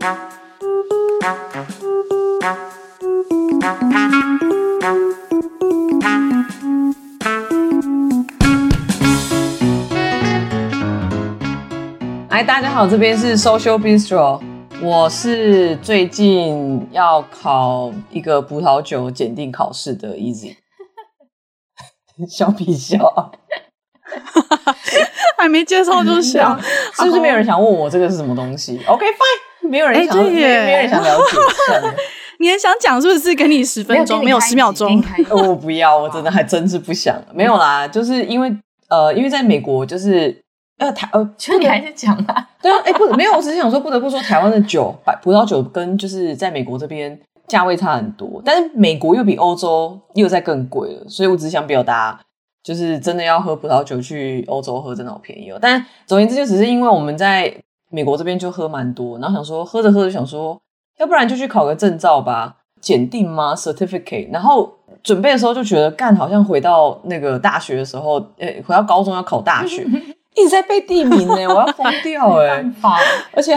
[0.00, 0.16] 来，
[12.42, 14.40] 大家好，这边是 Social Bistro，
[14.80, 20.56] 我是最近要考一个葡萄酒检定考试的 Easy，
[22.26, 23.32] 笑屁笑。
[25.36, 26.58] 还没介绍就想，
[26.96, 29.40] 是不是没有人想问我这个是什么东西？OK fine，
[29.70, 31.38] 没有人想，没没人想了解。
[32.40, 33.34] 你很想讲是不是？
[33.34, 35.02] 给你十分钟，没有十秒钟。
[35.30, 37.14] 我不要，我真的还真是不想。
[37.32, 38.50] 没有啦，就是因为
[38.88, 40.36] 呃，因为在美国，就是
[40.78, 42.48] 呃台呃，其实 你还是讲啦。
[42.60, 47.16] 对啊，哎不，没有，我只是想说，不得不说，台湾的酒，白葡萄酒跟就是在美国这边
[47.46, 52.18] 价位差很多，但是美国又比欧洲又在更贵了，所以我只是想表达。
[52.62, 55.58] 就是真的要喝葡萄酒去欧洲喝，真的好便宜哦。
[55.58, 57.50] 但总而言之，就只是因为我们在
[57.90, 60.60] 美国这边就喝蛮多，然后想说喝着喝着想说，
[60.98, 64.32] 要不然就去考个证照吧，检定吗？Certificate。
[64.32, 69.84] 然后准备的时候就觉得，干好像回到那个大学的时候，诶，回到高中要考大学，
[70.36, 72.64] 一直在背地名呢，我要疯掉 诶，
[73.32, 73.56] 而且。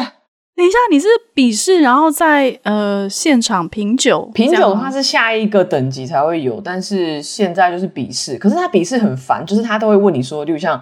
[0.56, 4.30] 等一下，你是笔试，然后在呃现场品酒。
[4.36, 8.38] 品酒的话是下一个等级才会有，但是现在就是笔试。
[8.38, 10.80] 可是他笔试很烦，就是他都会问你说，例如像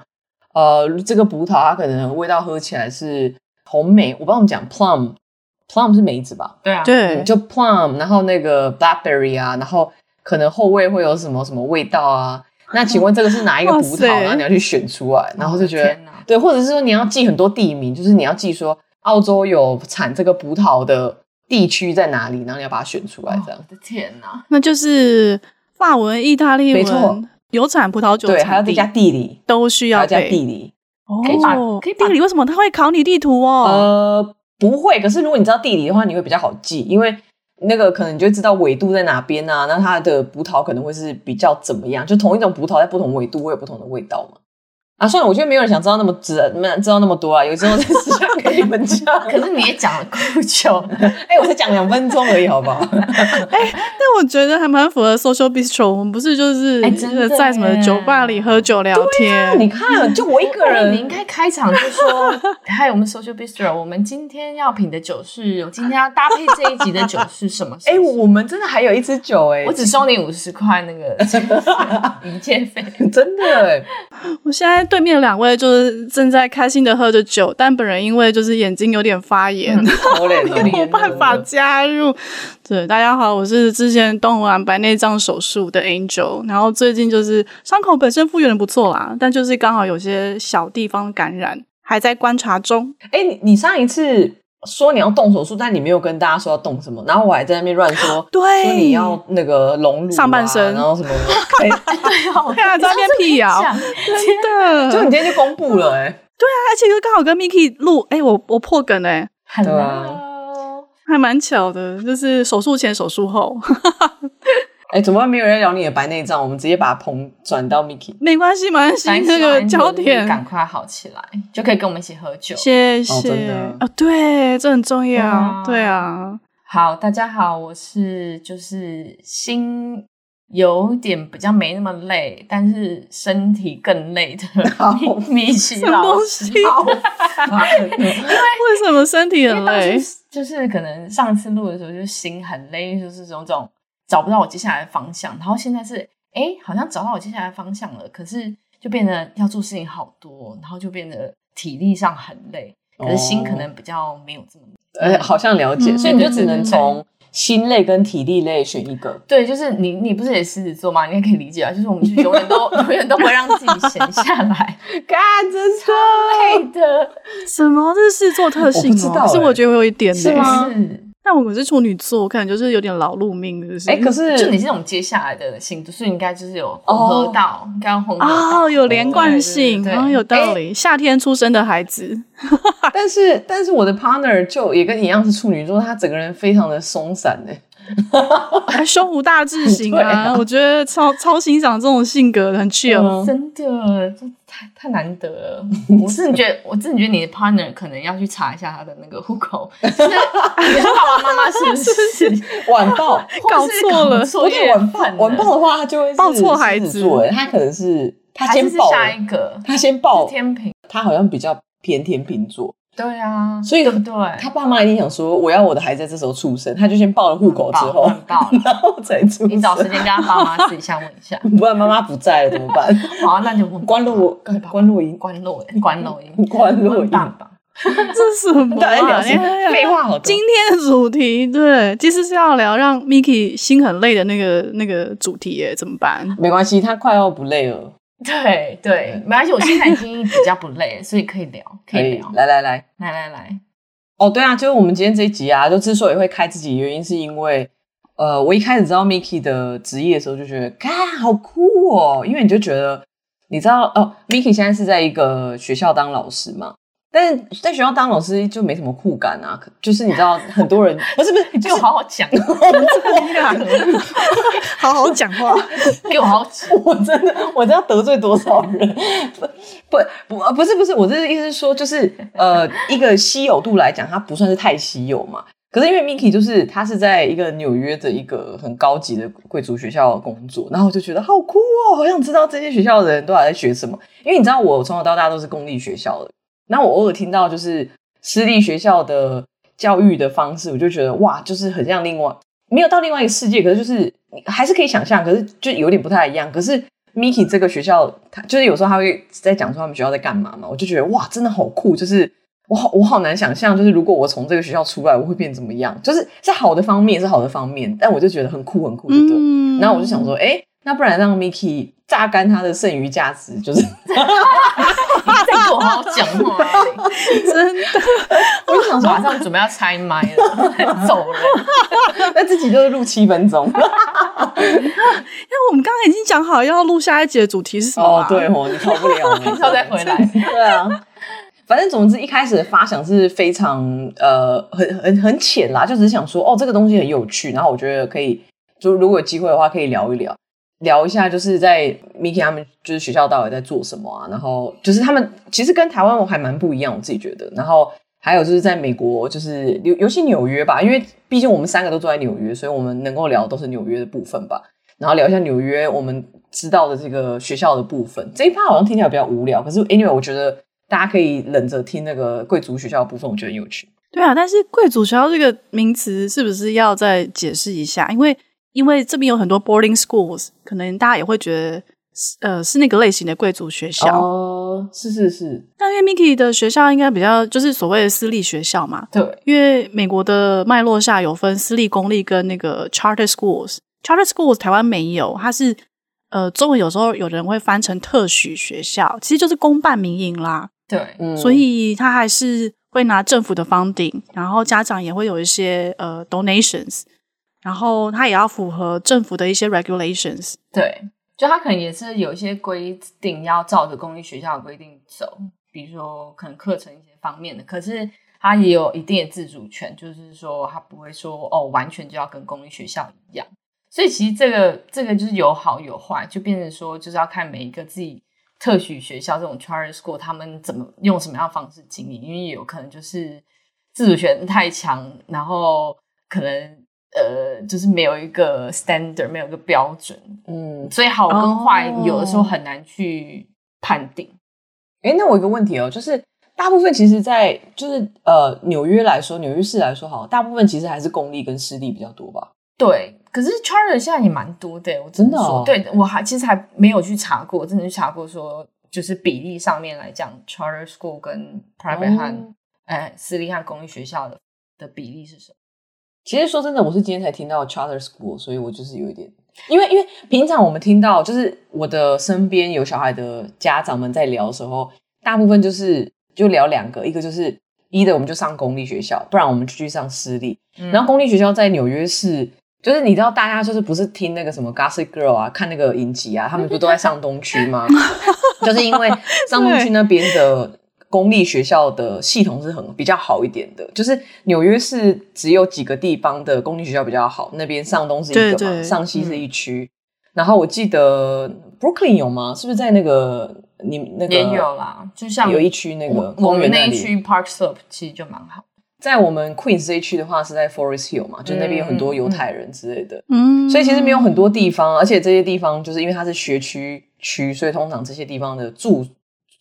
[0.53, 3.33] 呃这个葡萄，它可能味道喝起来是
[3.71, 6.57] 红莓，我帮我们讲 plum，plum 是梅子吧？
[6.61, 9.89] 对啊，对，嗯、就 plum，然后那个 blackberry 啊，然后
[10.23, 12.43] 可能后味会有什么什么味道啊？
[12.73, 14.07] 那请问这个是哪一个葡萄？
[14.07, 15.97] 然后你要去选出来，然后就觉得
[16.27, 18.77] 对，或者是说你要记很多地名，就是你要记说。
[19.01, 22.43] 澳洲有产这个葡萄的地区在哪里？
[22.43, 23.59] 然后你要把它选出来，这样。
[23.59, 25.41] 我的天哪，那就是
[25.75, 30.71] 法文、意大利文，没错，有产葡萄酒，对，还要再加地理，都需要加地理。
[31.11, 33.65] 哦，可以地理为什么他会考你地图哦？
[33.67, 34.99] 呃，不会。
[35.01, 37.15] 可是如果你知道地理的话，你会比较好记，因为
[37.63, 39.65] 那个可能你就会知道纬度在哪边啊。
[39.65, 42.05] 那它的葡萄可能会是比较怎么样？
[42.05, 44.37] 就同一种葡萄在不同纬度会有不同的味道嘛。
[45.01, 47.43] 啊，算了，我觉得没有人想知道那么知，没知道那么多啊。
[47.43, 52.79] 有时候在私下跟你们讲， 可是你也讲了够久， 哎、欸，我才讲两分钟而已，好不好？
[52.93, 53.81] 哎、欸，但
[54.19, 55.89] 我觉得还蛮符合 social bistro。
[55.89, 59.35] 我们不是就是真的在什么酒吧里喝酒聊天？
[59.35, 62.31] 啊、你看，就我一个人，你应该开场就说，
[62.67, 67.75] 嗨，我们 social bistro，我们今天要品的酒是，我今天要搭配这一集的酒是什么？
[67.87, 71.17] 哎、欸，我们真的还有一支酒、欸，哎，我只收你五十块那个
[72.23, 73.83] 营业费，真的、欸，
[74.43, 74.87] 我现在。
[74.91, 79.85] 对面两位就是正在开心的喝着酒，但本人因为就是眼睛有点发炎，嗯、
[80.69, 82.13] 没有办法加入。
[82.67, 92.93] 对，大家好，我是之前动完白内障手术的 Angel，然后最近就是伤口本身复原的不错啦，但就是刚好有些小地方感染，还在观察中。
[93.11, 94.33] 哎，你你上一次。
[94.67, 101.09] 说你要动手术，但你没有跟大家说要动什么，然后我还在那边乱说，对，说你要那个隆乳、啊、上半身，然后什么，
[101.59, 101.69] 对
[102.63, 103.63] 啊，在那边辟谣，
[104.05, 110.05] 真的，就你今天就公布了、欸，哎，对啊，而且又刚好跟 Miki 录，哎，我我破梗哎、欸，对啊，
[111.07, 113.57] 还蛮巧的，就是手术前手术后。
[114.91, 116.41] 哎、欸，怎么会没有人聊你的白内障？
[116.41, 118.13] 我们直接把棚转到 Miki。
[118.19, 121.21] 没关系，没关系，那个焦点赶快好起来，
[121.53, 122.53] 就可以跟我们一起喝酒。
[122.57, 123.51] 谢谢。
[123.79, 125.25] 啊，对，这很重要。
[125.25, 126.37] 啊对啊。
[126.67, 130.05] 好，大家好，我是就是心
[130.49, 134.45] 有点比较没那么累，但是身体更累的
[135.29, 136.51] 米奇老师。
[136.51, 136.65] 因为
[138.03, 139.97] 为什么身体很累？
[140.29, 143.69] 就是可能上次录的时候就心很累，就是这种种。
[144.11, 145.99] 找不到我接下来的方向，然后现在是
[146.33, 154.65] 哎，好像找到我接下来的方向了，可是就变得要做事情好多，然后就变得体力上很累，可是心可能比较没有这么
[154.99, 159.13] 累，呃，好像了解，嗯、所以你就只能从心累跟体力累选一个。
[159.25, 161.05] 对，就是你，你不是也狮子座吗？
[161.05, 164.77] 你也可以理解啊，就是我们就永远都 永远都不会让自己闲下来，
[165.07, 165.91] 干真是
[166.33, 167.09] 累的。
[167.47, 167.93] 什么？
[167.93, 169.13] 这是狮子座特性吗？
[169.13, 170.69] 可、欸、是我觉得我有一点是吗？
[171.33, 173.89] 但我是处女座，我看就是有点劳碌命，就是。
[173.89, 180.67] 哎、欸，可是就你这种接下来的星座，所以应该就是有混合到，应该混合哦，有连贯性，然后、哦、有道理。
[180.67, 182.21] 欸、夏天出生的孩子，
[182.93, 187.53] 但是但是我的 partner 就也跟你一样是处女座，他整个人非常的松散呢。
[188.67, 190.09] 还胸无大志型啊！
[190.31, 195.65] 啊我觉得超超欣赏这种性格的，很 chill，、嗯、真的，这太太难得了。
[196.03, 203.17] 我真的觉得，我真的觉得你的 partner 可能要去查一下他的那个户口， 就是你的爸爸妈妈是不是晚报
[203.49, 204.25] 搞错了？
[204.25, 207.03] 所以晚报晚报的话，他就会报错孩子。
[207.31, 212.73] 他可能是他先报下一个，他先报天平，他好像比较偏天秤座。
[213.01, 214.13] 对啊，所以对不对？
[214.39, 219.49] 他爸妈一定想说，我要我的孩子在这时候出生，他就先报了户口之后，报 然后才出生。
[219.49, 222.93] 你找时间跟他爸妈私底下问一下， 不然妈妈不在了怎么办？
[223.25, 224.39] 好，那就问关录
[224.71, 227.47] 关录音，关录音，关录音，关录音，爸爸。
[227.83, 227.89] 这
[228.35, 228.79] 是什么？
[229.71, 230.19] 废话好多。
[230.19, 236.27] 今天的主题对，其实是要聊让 Miki 心很累的那个那个主题耶，怎么办？
[236.37, 237.93] 没关系，他快要不累了。
[238.23, 242.31] 对 对，没关系，我现在已经比较不累，所以可以聊，可以聊。
[242.33, 243.59] 来来来来来来，
[244.17, 247.69] 哦，对啊，就是我们今天这一集啊，就之所以会开自己，原因是因为，
[248.17, 253.03] 呃，我一开始知道 Miki 的职业的时候，就觉得，看好酷哦，因为你就觉得，
[253.49, 256.75] 你知道哦，Miki 现在是在一个学校当老师嘛。
[257.11, 262.29] 但是在学校当老师就没什么酷感啊，就是你知道很多人不是不是，你给我好好讲，
[264.77, 265.53] 好好讲话，
[266.09, 268.95] 给我好好讲，我真的 我知道得罪多少人，
[269.35, 269.45] 不
[270.29, 275.43] 不不不是不是，我这个意思是说，就是呃一个稀有度来讲，它不算是太稀有嘛。
[275.69, 286.31] 可是因为 Miki 就是他是在一个纽约的一个很高级的贵族学校工作，然后我就觉得好酷哦，好想知道这些学校的人都还在学什么，因为你知道我从小到大都是公立学校的。
[286.67, 287.89] 那我偶尔听到就是
[288.21, 289.43] 私立学校的
[289.77, 292.33] 教育的方式，我就觉得哇，就是很像另外
[292.69, 294.13] 没有到另外一个世界，可是就是
[294.45, 296.51] 还是可以想象，可是就有点不太一样。
[296.51, 296.81] 可是
[297.15, 302.31] Miki 这个学校，他就是有时候他会在讲说他们学校在干嘛嘛，我就觉得哇，真的好酷，就是
[302.69, 305.97] 我好我好难想象，就是如果我从这个学校出来，我会变怎么样？
[306.01, 309.15] 就是在好的方面是好的方面，但我就觉得很酷很酷的。
[309.17, 310.63] 嗯，然后我就想说，哎、欸。
[310.83, 313.81] 那不然让 Miki 榨干他的剩余价值，就是
[315.71, 316.57] 我好好讲话，
[317.45, 317.81] 真的，
[318.67, 320.37] 我就想说马上准备要拆麦了，
[321.07, 321.39] 走了，
[322.35, 323.73] 那自己就是录七分钟，因为
[325.69, 328.25] 我们刚刚已经讲好要录下一集的主题是什么、啊？
[328.25, 330.29] 哦，对哦，你逃不了，你之后再回来。
[330.33, 330.87] 对啊，
[331.65, 338.41] 反正总之一开始的发想是非常呃很很很浅啦，就只是想说哦这个东西很有趣，然后我觉得可以，
[338.79, 340.35] 就如果有机会的话可以聊一聊。
[340.81, 344.27] 聊一下，就是在 Miki 他们就是学校到底在做什么啊？
[344.29, 347.51] 然后就是他们其实跟台湾我还蛮不一样，我自己觉得。
[347.55, 354.61] 然后还有就是在美国，就是尤尤其纽约吧，因为毕竟我们三个都住在纽约，所以我们能够聊都是纽约的部分吧。
[354.97, 358.31] 然后聊一下纽约我们知道的这个学校的部分。
[358.35, 360.55] 这一趴好像听起来比较无聊，可是 anyway，我觉得
[360.87, 363.87] 大家可以忍着听那个贵族学校的部分，我觉得很有趣。
[364.11, 368.07] 对啊，但是贵族学校这个名词是不是要再解释一下？
[368.09, 368.37] 因为
[368.73, 371.83] 因为这边有很多 boarding schools，可能大家也会觉得，
[372.39, 374.07] 呃，是那个类型的贵族学校。
[374.17, 375.65] 哦，是是是。
[375.77, 379.07] 但因为 Miki 的学校应该比较就是所谓的私立学校嘛。
[379.11, 379.21] 对。
[379.45, 383.77] 因为美国的脉络下有分私立、公立跟那个 charter schools。
[384.03, 385.75] charter schools 台湾没有，它是
[386.29, 390.69] 呃中文有时候有人会翻成特许学校，其实就是公办民营啦。
[390.87, 391.35] 对，嗯。
[391.37, 397.01] 所以它还是会拿政府的 funding，然后家长也会有一些呃 donations。
[397.61, 400.99] 然后他也要符合政府的一些 regulations，对，
[401.37, 405.37] 就他可能也是有一些规定要照着公立学校的规定走，
[405.71, 408.09] 比如说可能课程一些方面的，可是
[408.39, 413.45] 他也有一定的自主权，就是说他不会说哦完全就要跟公立学校一样，
[413.91, 418.23] 所以其实这个这个就是有好有坏，就变成说就是要看每一个自己
[418.59, 423.43] 特许学校这种 charter school 他们怎么用什么样的方式经营，因为有可能就是
[423.93, 425.95] 自主权太强，然后
[426.27, 426.80] 可能。
[427.15, 433.47] 呃，就是没有一个 standard，没有一个标准，嗯，所以好跟坏有的时候很难去
[433.81, 434.29] 判定。
[435.01, 436.23] 哎、哦，那我有一个问题哦，就是
[436.55, 442.51] 大部分其实在，在就是呃纽约来说，纽约市来说，好，大部分其实还是公立跟私立比较多吧？
[442.77, 452.53] 对，可是 charter 现在也蛮多的，我真的对我还其实还没有去查过，真的去查过说，就是比例上面来讲，charter school 跟 private 和、哦、
[452.85, 454.37] 呃私立和公立学校的
[454.77, 455.55] 的比例是什么？
[456.23, 459.27] 其实说真的，我是今天才听到 charter school，所以我就是有一点，
[459.69, 464.89] 因为因为平常我们听到就是我的身边有小孩的家长们在聊的时候，
[465.23, 467.57] 大部分就是就聊两个，一个就是
[467.89, 470.57] 一的我们就上公立学校，不然我们就去上私立。
[470.79, 472.47] 嗯、然后公立学校在纽约市，
[472.83, 477.87] 就是你知道大家就是不是听那个什么 Gossip Girl 啊，看那个影集啊，他们不都在上东区吗？
[478.61, 479.09] 就是因为
[479.49, 480.79] 上东区那边的。
[481.11, 489.81] 公立学校的系统是很比较好一点的，就是纽约是只有几个地方的公立学校比较好，那边上东是一个嘛，对对上西是一区。
[489.83, 489.89] 嗯、
[490.35, 492.55] 然后我记得 Brooklyn 有吗？
[492.55, 493.53] 是不是在那个
[493.83, 495.05] 你那个也有啦？
[495.13, 498.63] 就像有一区那个公园那一区 Park Slope 其实就蛮好。
[499.01, 503.21] 在我们 Queens 这一区的话，是在 Forest Hill 嘛，就那边有很多犹太人之类的。
[503.29, 509.05] 嗯，所以其实没有很多地方，而且这些地方就是因为它是学区区，所以通常这些地方的住。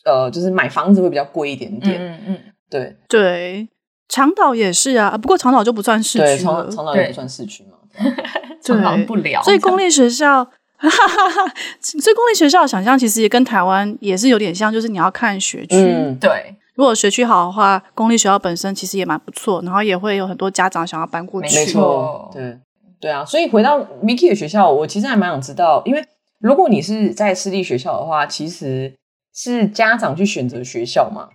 [0.05, 2.39] 呃，就是买房子会比较贵一点点，嗯嗯，
[2.71, 3.69] 对对，
[4.09, 7.79] 长岛也是啊，不过长岛就不算市区了，对，长长岛也不算市区嘛，
[8.63, 9.43] 长岛不了。
[9.45, 16.57] 所以公立学校，哈哈哈，所以公立学校想象其实也跟台湾也是有点像，就是你要看学区，嗯，对。
[16.77, 21.55] 如果学区好的话，公立学校本身其实也蛮不错，然后也会有很多家长想要搬过去。
[21.55, 22.59] 没错，对
[22.99, 23.23] 对啊。
[23.23, 26.03] 所以回到 Miki 的学校，我其实还蛮想知道，因为
[26.39, 28.95] 如果你是在私立学校的话，其实
[29.35, 31.29] 是家长去选择学校嘛。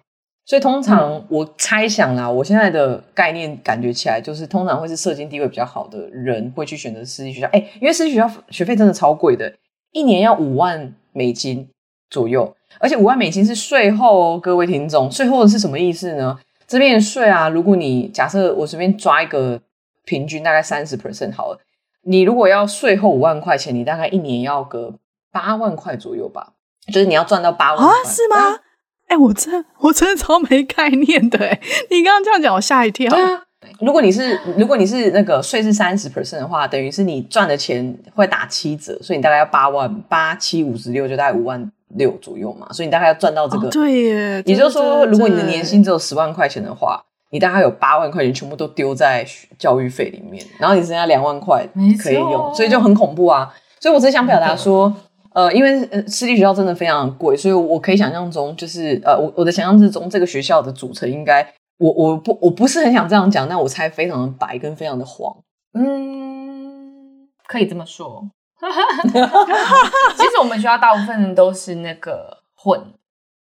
[0.46, 7.48] 所以通常我猜想啦，我现在的概念感觉起来，就是通常会是社经地位比较好的人会去选择私立学校。
[7.48, 9.52] 哎，因为私立学校学费真的超贵的，
[9.92, 11.68] 一年要五万美金
[12.10, 12.56] 左右。
[12.78, 16.38] 而且五万美金是税后哦，各位听众，税后是什么意思呢？
[16.68, 19.62] 这边的税啊，如果你假设我随便抓一个
[20.04, 21.60] 平均，大概三十 percent 好了，
[22.04, 24.94] 你如果要税后五万块钱，你大概一年要个
[25.32, 26.54] 八万块左右吧，
[26.94, 27.88] 就是你要赚到八万块。
[27.88, 28.60] 啊，是吗？
[29.08, 31.60] 哎、欸，我真我真的超没概念的哎，
[31.92, 33.10] 你刚刚这样讲，我吓一跳。
[33.10, 33.42] 对啊，
[33.80, 41.72] 如果你是如果你是那个税是三十 percent 的话，等于是你赚的钱会打七折，所以你大概要八万八七五十六，就大概五万。
[41.98, 43.68] 六左右嘛，所以你大概要赚到这个。
[43.68, 49.26] 哦、对耶，也就是说，如果你的年薪只有十万块钱的话，你大概有八万块钱全部都丢在
[49.58, 51.66] 教育费里面，然后你剩下两万块
[52.04, 53.54] 可以用，所以就很恐怖啊。
[53.80, 54.94] 所以我只是想表达说，
[55.36, 61.46] 呃，因为呃私立学校真的非常贵，所以我可以想象中，就是呃，我我的想象之中，这个学校的组成应该，
[61.78, 65.36] 我我不我不是很想这样讲，但我猜非常的白跟非常的黄。
[65.74, 68.30] 嗯，可以这么说。
[68.64, 72.80] 其实我们学校大部分人都是那个混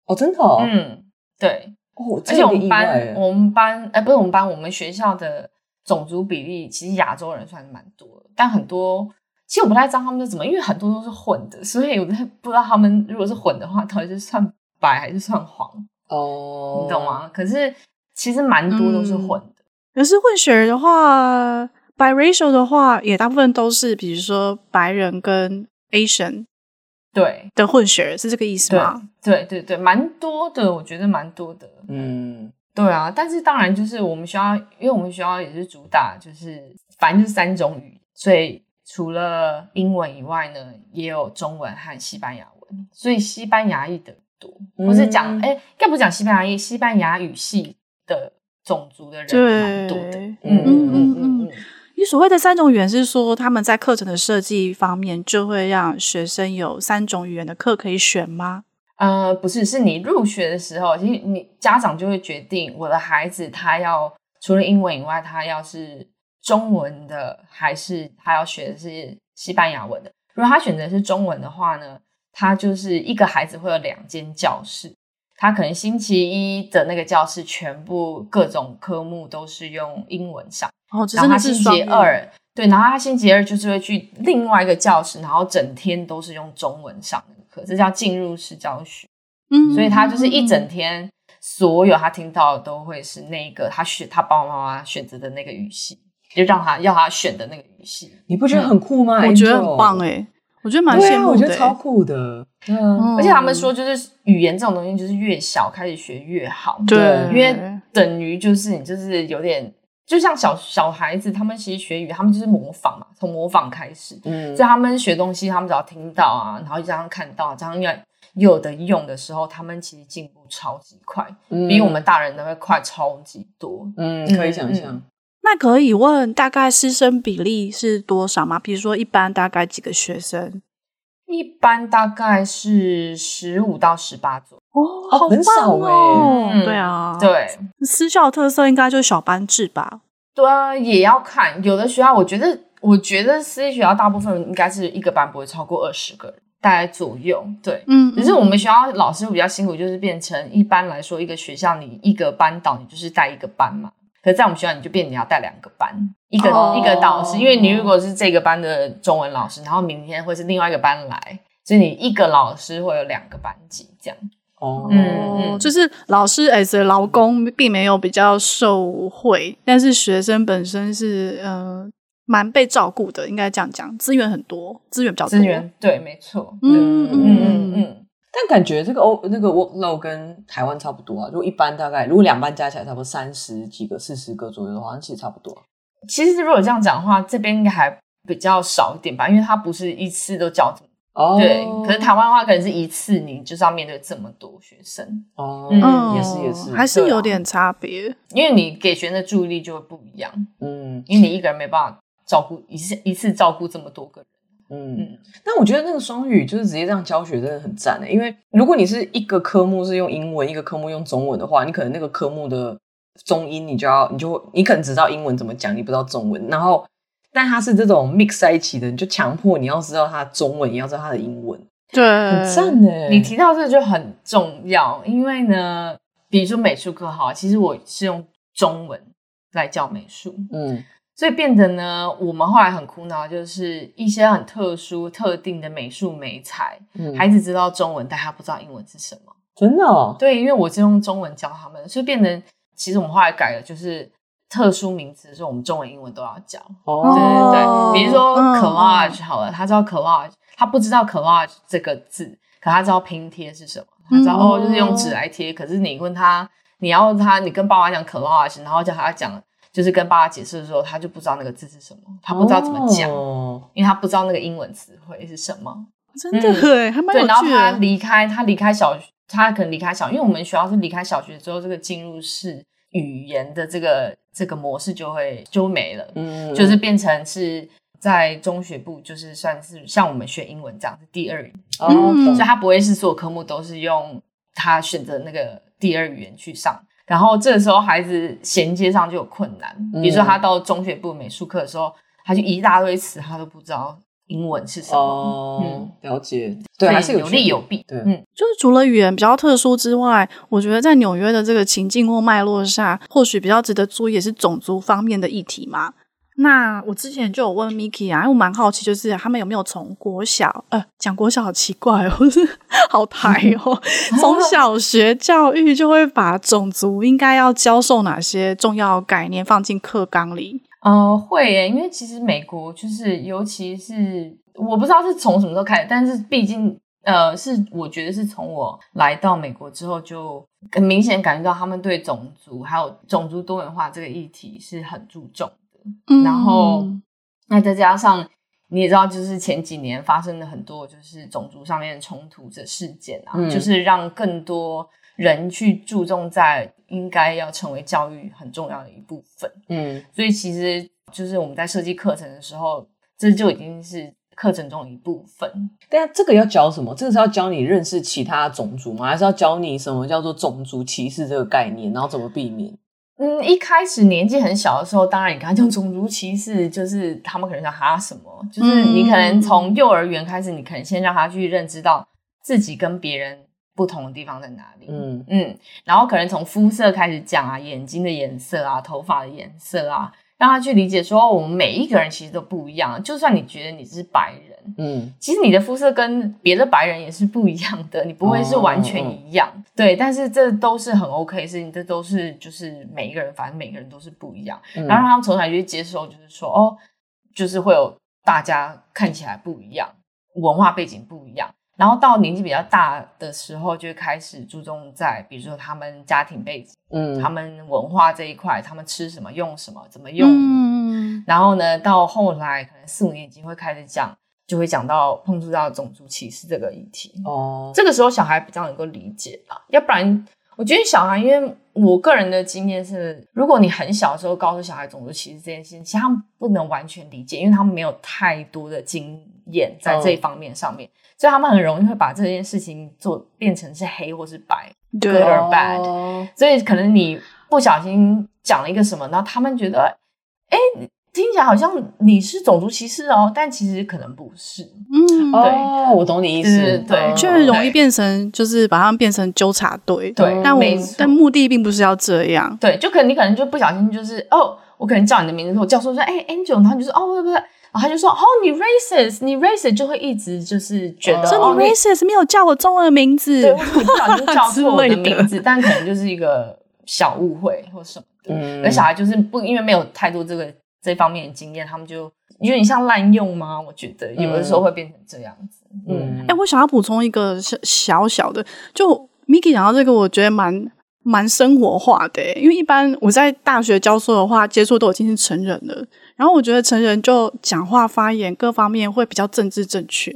[0.07, 1.03] 哦，真的，哦，嗯，
[1.39, 5.51] 对，哦，而且我们班，我们班，哎、欸，不是我们班，我们学校的
[5.85, 9.07] 种族比例其实亚洲人算是蛮多的，但很多
[9.55, 12.05] 其实我不太知道他们是怎么，因为很多都是混的，所以我
[12.41, 14.45] 不知道他们如果是混的话，到底是算
[14.81, 15.65] 白还是算黄
[16.09, 17.31] 哦，你懂吗？
[17.33, 17.73] 可是
[18.13, 21.69] 其实蛮多都是混的，嗯、可是混血儿的话。
[21.97, 26.43] Biracial 的话，也大部分都是，比如说白人跟 Asian
[27.13, 29.01] 对的混血，是这个意思吗？
[29.23, 31.65] 对对对，蛮多的，我觉得蛮多的。
[31.87, 36.61] 嗯，对啊，但是当然就是我们学校，因为我们学校也是主打就是
[36.99, 47.75] 反正就是三种语，所以除了英文以外呢，也有中文和西班牙文，所以西班牙裔的多，不是讲哎，该不讲西班牙裔，西班牙语系
[48.05, 48.31] 的
[48.63, 50.19] 种族的人蛮多的。
[50.19, 51.51] 嗯嗯嗯嗯嗯。
[51.97, 58.65] 你所谓的三种语言是说，他们在课程的设计方面就会让学生有三种语言的课可以选吗？
[58.97, 66.07] 呃，不是，是你入学的时候，其实你家长就会决定，我的孩子他要除了英文以外，他要是
[66.45, 70.11] 中文的，还是他要学的是西班牙文的。
[70.35, 71.99] 如果他选择是中文的话呢，
[72.31, 74.93] 他就是一个孩子会有两间教室，
[75.37, 80.69] 他可能星期一的那个教室全部各种科目都是用英文上。
[80.91, 89.07] 哦，然后他星期二，对，然后他星期二就是会去另外一个教室，然后整天都是用中文上的课，这叫进入式教学。
[89.49, 91.09] 嗯，所以他就是一整天，
[91.41, 95.99] 所有他听到的都会是那个他选他爸爸妈妈选择的那个语系，
[96.35, 98.11] 就让他要他选的那个语系。
[98.27, 99.19] 你不觉得很酷吗？
[99.21, 100.27] 嗯、我觉得很棒哎、欸，
[100.63, 102.45] 我觉得蛮羡慕的、欸，我觉得超酷的。
[102.67, 106.81] 嗯，而且他们说，就是语言这种东西，就是越小开始学越好。
[106.87, 106.97] 对，
[107.29, 107.55] 因为
[107.93, 109.73] 等于就是你就是有点。
[110.07, 114.15] 就像小小孩子，他们其实学语，他们就是模仿嘛，从模仿开始。
[114.25, 117.91] 嗯，所以他们学东西，他们只要听到啊，然后这样看到，这样要
[118.35, 123.91] 有的用的时候，他们其实进步超级快，嗯、比我们大人都会快超级多。
[123.97, 125.01] 嗯，可以想象、嗯。
[125.45, 128.57] 那可以问大概师生比例是多少吗？
[128.57, 130.61] 比如说一般大概几个学生？
[131.27, 134.61] 一般大概是十五到十八左右。
[134.73, 137.47] 哦，好棒哦，对啊，对，
[137.81, 140.01] 私校特色应该就是小班制吧？
[140.33, 147.47] 对啊，也要看有的学校，我觉得，我觉得私立学校大部分应该是一个班不会超过二十个人，大概左右。
[147.61, 153.91] 对，嗯，只是我们学校老师会比较辛苦，就是变成一般来说，一个学校你一个班导，你就是带一个班嘛。
[154.25, 155.93] 可是在我们学校，你就变你要带两个班，
[156.29, 164.17] 一个、哦、一个导师，因为你如果是这个班的中文老师，然后明天会是另外一个班来，所以你一个老师会有两个班级这样。
[164.59, 171.91] 哦，嗯，嗯就是老师 as 劳工并没有比较受惠，但是学生本身是嗯
[172.25, 175.29] 蛮被照顾的，应该这样讲，资源很多，资源比较多。
[175.29, 176.57] 资源对，没错。
[176.63, 178.04] 嗯嗯嗯嗯。
[178.35, 185.57] 但感觉这个欧那个 workload 跟台湾差不多啊，如果一般大概如果两班加起来差不多三十几个、四十个左右的话，其实差不多。
[186.09, 190.75] 其实如果这样讲的话，这边应该还比较少一点吧，因为它不是一次都教。
[191.13, 191.65] 哦，对。
[191.85, 195.25] 可是台湾的话，可能是一次你就是要面对这么多学生。
[195.35, 200.29] 哦，嗯，也是也是，还是有点差别，因为你给学生的注意力就会不一样。
[200.59, 204.27] 嗯，因为你一个人没办法照顾一次一次照顾这么多个人。
[204.69, 205.19] 嗯嗯。
[205.43, 212.77] 但我觉得那个双语就是直接这样教学真的很赞的，因为如果你是一个科目是用英文，一个科目用中文的话，你可能那个科目的
[213.23, 216.85] 中英你就要你就你可能只知道英文怎么讲，你不知道中文，然后。
[217.37, 221.59] 但它是这种 mix 在一起的，你就强迫你要知道它的中文，也要知道它的英文，
[221.91, 223.09] 对，很赞的。
[223.09, 225.97] 你提到这就很重要，因为呢，
[226.29, 228.97] 比如说美术课哈，其实我是用中文
[229.51, 230.81] 来教美术，嗯，
[231.15, 240.15] 所以变得呢，我们后来很苦恼，就是一些很特殊、特定的美术美材，嗯，孩子知道中文，但他不知道英文是什么，真的哦？
[240.19, 242.43] 对，因为我是用中文教他们，所以变成
[242.75, 244.11] 其实我们后来改了，就是。
[244.47, 246.59] 特殊名词的时候，我们中文、英文都要教。
[246.85, 252.25] 哦，对对对，比如说 collage 好了，他知道 collage，他不知道 collage 这个字，
[252.61, 255.51] 可他知道拼贴是什么，他知道哦，就是用纸来贴。
[255.51, 259.41] 可是你问他，你要他，你跟爸爸讲 collage，然后叫他讲，
[259.75, 263.09] 就是跟爸爸解释的时候，他就不知道那个字是什么，他不知道怎么讲，
[263.73, 265.85] 因为他不知道那个英文词汇是什么。
[266.15, 267.27] 真的对，还蛮有趣的。
[267.27, 274.15] 对，然后他离开，他离开小，他可能离开小，因为我们学校是离开小学之后，这个进入式语言的这个。
[274.37, 277.65] 这个模式就会就没了，嗯，就是变成是
[278.01, 281.45] 在中学部，就是算是像我们学英文这样是第二语
[281.79, 284.21] 言，嗯，所以他不会是所有科目都是用
[284.53, 291.91] 他选择那个第二语言去上，然后这个时候孩子衔接上就有困难，比如说他到中学部美术课的时候，
[292.23, 293.97] 他就一大堆词他都不知道。
[294.27, 294.99] 英文是什么？
[294.99, 296.57] 哦、嗯，了解。
[296.79, 297.85] 对，还是有，有利有弊。
[297.87, 305.93] 对，嗯，就是除了语言比较特殊之外，我觉得在纽约的这个情境或脉络下，或许比较值得注意也是种族方面的议题嘛。
[306.37, 312.39] 那我之前就有问 Miki 啊，因为我蛮好奇，就是他们有没有从国小，呃，讲国小好奇怪哦， 是
[312.89, 313.81] 好台哦，
[314.19, 320.61] 从小学教育就会把种族应该要教授哪些重要概念放进课纲里。
[320.81, 335.53] 呃，会耶，因为其实美国就是，尤其是我不知道是从什么时候开始，但是毕竟呃，是我觉得是从我来到美国之后，就很明显感觉到他们对种族还有种族多元化这个议题是很注重的。
[336.07, 336.87] 嗯，然后
[337.47, 338.27] 那再加上
[338.69, 346.71] 你也知道，就是前几年发生了很多就是种族上面的冲突的事件啊，嗯，就是让更多人去注重在。
[346.89, 355.51] 应该要成为教育很重要的一部分，嗯，所以其实就是我们在设计课程的时候，这就已经是课程中的一部分。
[355.89, 356.93] 但这个要教什么？
[356.93, 359.07] 这个是要教你认识其他种族吗？
[359.07, 362.71] 还是要教你什么叫做种族歧视这个概念，然后怎么避免？
[363.17, 372.07] 嗯，一开始年纪很小的时候，当然你刚才讲种族歧视，就是他们可能想哈什么，就是你可能从幼儿园开始，你可能先让他去认知到
[372.41, 373.39] 自己跟别人。
[373.77, 374.85] 不同的地方在哪里？
[374.87, 383.03] 嗯嗯，然后可能从肤色开始讲啊，眼睛的颜色啊，头发的颜色啊，让他去理解说，我们每一个人其实都不一样。
[383.03, 389.47] 就算你觉得你是白人，嗯，其实你的肤色跟别的白人也是不一样的，你不会是完全一样。
[389.55, 394.61] 哦、对，但是这都是很 OK 的事情，这都是就是每一个人，反正每个人都是不一样。
[394.75, 396.77] 嗯、然后让他们从小就接受，就是说，哦，
[397.35, 399.89] 就是会有大家看起来不一样，
[400.35, 401.49] 文化背景不一样。
[401.77, 410.25] 然后到年纪比较大的时候，就开始注重在，比如说他们家庭背景，嗯，他们文化这一块，他们吃什么、用什么、怎么用。
[410.31, 417.13] 嗯，然后呢，到后来可能四五年级会开始讲，就会讲到碰触到种族歧视这个议题。
[417.25, 419.63] 哦，这个时候小孩比较能够理解吧？
[419.69, 430.87] 要不然，我觉得小孩，因为我个人的经验是，如果你很小的时候告诉小孩种族歧视这件事情，其实他们不能完全理解，因为他们没有太多的经验在这一方面上面。
[430.89, 436.27] 哦所以他们很容易会把这件事情做变成是黑或是白，good or bad。
[436.35, 437.17] 所以可能你
[437.49, 439.97] 不小心讲了一个什么，然后他们觉得，
[440.49, 440.57] 哎，
[441.15, 444.63] 听起来好像你是种族歧视哦，但其实可能不是。
[444.63, 450.11] 嗯，对，哦，我懂你意思，对，就容易变成就是把他们变成纠察队。
[450.11, 450.63] 对，但我
[450.97, 452.55] 但目的并不是要这样。
[452.59, 457.29] 对，就可能你可能就不小心就是哦，我可能叫你的名字，我教授说，哎，Angel，他就说，哦，不不不。
[457.75, 468.33] 然后他就说：“哦，你 racist，你 racist 就会一直就是觉得说你 racist 没有叫我中文的名字，对，或者你不小心叫错我的名字， 但可能就是一个小误会或什么的。
[468.33, 470.49] 嗯，而小孩就是不因为没有太多这个
[470.85, 472.03] 这方面的经验，他们就
[472.39, 473.59] 有点像滥用吗？
[473.59, 475.65] 我觉得有的时候会变成这样子。
[475.89, 480.71] 嗯，哎、欸，我想要补充一个小小小的，就 Miki 讲到这个，我觉得蛮
[481.01, 485.85] 蛮生活化的，因为一般我在大学教授的话，接触都已经是成人了。
[486.15, 490.11] 然后我觉得成人就讲话发言各方面会比较政治正确，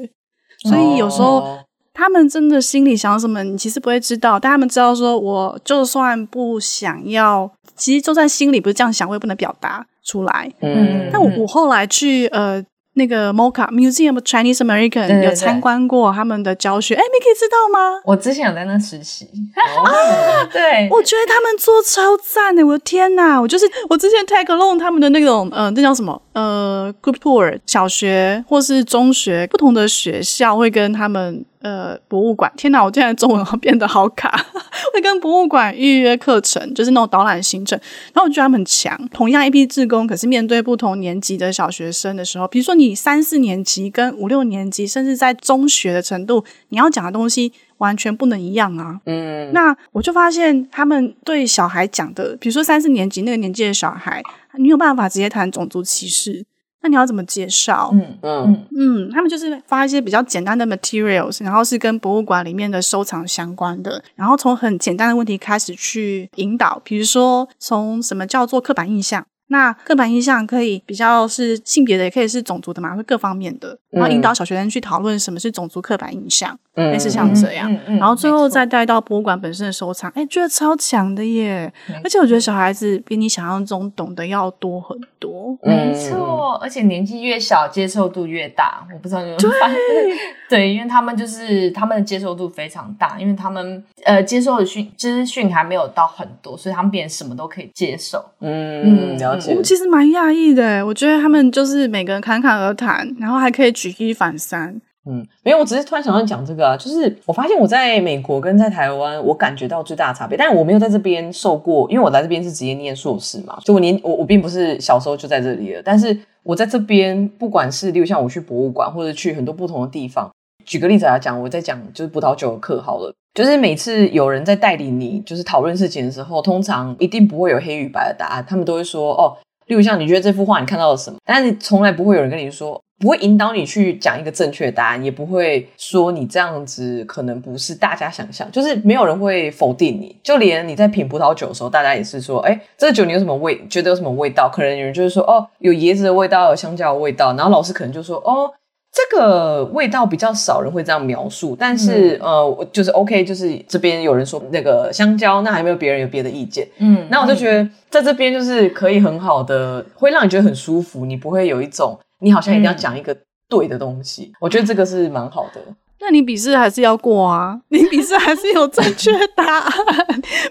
[0.69, 1.59] 所以有时候
[1.93, 4.39] 他们真的心里想什么，你其实不会知道。
[4.39, 10.51] 但他们知道，说我就算不想要，其实就算心里不是这样想，我也不能表达出来。
[10.61, 12.63] 嗯，但我我后来去呃。
[12.93, 18.01] 那个 MOCA Museum of Chinese American 对对对有参观过他们的教学，哎，Miki 知道吗？
[18.03, 26.19] 我之前有在那实习啊， 对，我觉得他们做超赞的，我的天呐，我就是我之前 tag along 他们的那种，呃，那叫什么？
[26.33, 31.45] 呃，group tour 小学或是中学不同的学校会跟他们。
[31.61, 32.81] 呃，博物馆，天哪！
[32.81, 34.31] 我现在中文变得好卡，
[34.93, 37.77] 会跟博物馆预约课程，就是那种导览行程。
[38.13, 49.01] 然后我觉得他们很强，同样一批志工，可是面对不同年级的小学生的时候，比如说你三四年级跟五六年级，甚至在中学的程度，你要讲的东西完全不能一样啊。
[49.05, 54.23] 嗯，那我就发现他们对小孩讲的，比如说三四年级那个年纪的小孩，
[54.57, 56.45] 你有办法直接谈种族歧视。
[56.81, 57.89] 那你要怎么介绍？
[57.93, 58.65] 嗯嗯。
[58.77, 69.25] 嗯，他们就是发一些比较简单的 materials，然后是跟博物馆里面的收藏相关的，然后从很简单的问题开始去引导，比如说从什么叫做刻板印象。
[69.51, 81.71] 那刻板印象可以比较是性别的，也可以是种族的嘛，会各方面的，然后引导小学生去讨论什么是种族刻板印象，嗯、类似像这样，然后最后再带到博物馆本身的收藏，哎，觉得超强的耶！
[82.03, 88.85] 而且我觉得小孩子比你想象中懂得要多很多，没错，而且年纪越小，接受度越大。
[88.93, 90.17] 我不知道你有没有发现，对，
[90.49, 98.23] 对，因为他们就是他们的接受度非常大，因为他们呃接受的讯资讯还没有到很多，所以他们变什么都可以接受。
[98.39, 99.53] 嗯，了解。
[99.55, 104.79] 我其实蛮讶异的，我觉得他们就是每个人侃侃而谈，然后还可以举一反三。
[105.09, 120.29] 嗯，没有，我只是突然想要讲这个啊，就是我发现我在美国跟在台湾，我感觉到最大的差别，但是我没有在这边受过，因为我来这边是直接念硕士嘛，就我年我我并不是小时候就在这里了，但是我在这边，不管是例如像我去博物馆或者去很多不同的地方，
[120.63, 123.13] 举个例子来讲，我在讲就是葡萄酒的课好了。
[123.35, 128.43] 就是每次有人在带领你，就是讨论事情的时候，通常一定不会有黑与白的答案。
[128.45, 138.51] 他们都会说：“哦，例如像你觉得这幅画你看到了什么？”但是从来不会有人跟你说，不会引导你去讲一个正确的答案，也不会说你这样子可能不是大家想象。
[138.51, 143.65] 就是没有人会否定你，就连你在品葡萄酒的时候，大家也是说：“哎，这个酒你有什么味？
[143.69, 148.51] 觉得有什么味道？”可能有人就是说：“哦，有椰子的味道，有香蕉的味道。”然后老师可能就说：“哦。”
[148.91, 163.15] 这个味道比较少人会这样描述，但是、嗯、呃，就是 OK，就是这边有人说那个香蕉，那还没有别人有别的意见，嗯，那我就觉得在这边就是可以很好的，会让你觉得很舒服，你不会有一种你好像一定要讲一个
[163.47, 165.61] 对的东西，嗯、我觉得这个是蛮好的。
[166.01, 167.59] 那你笔试还是要过啊？
[167.67, 169.71] 你笔试还是有正确答案，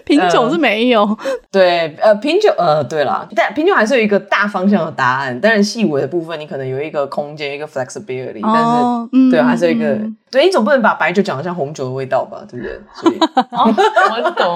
[0.05, 1.01] 品酒是没有。
[1.01, 1.17] 呃、
[1.51, 12.45] 对，呃，品酒，呃，对啦，但品酒还是有一个大方向的答案，但是细微的部分你可能有一个空间，一个 flexibility，、哦、但是，嗯、对，还是有一个，嗯、对，你总不能把白酒讲的像红酒的味道吧？
[12.47, 12.79] 对不对？
[12.93, 13.17] 所以，
[13.49, 14.55] 哦、我懂，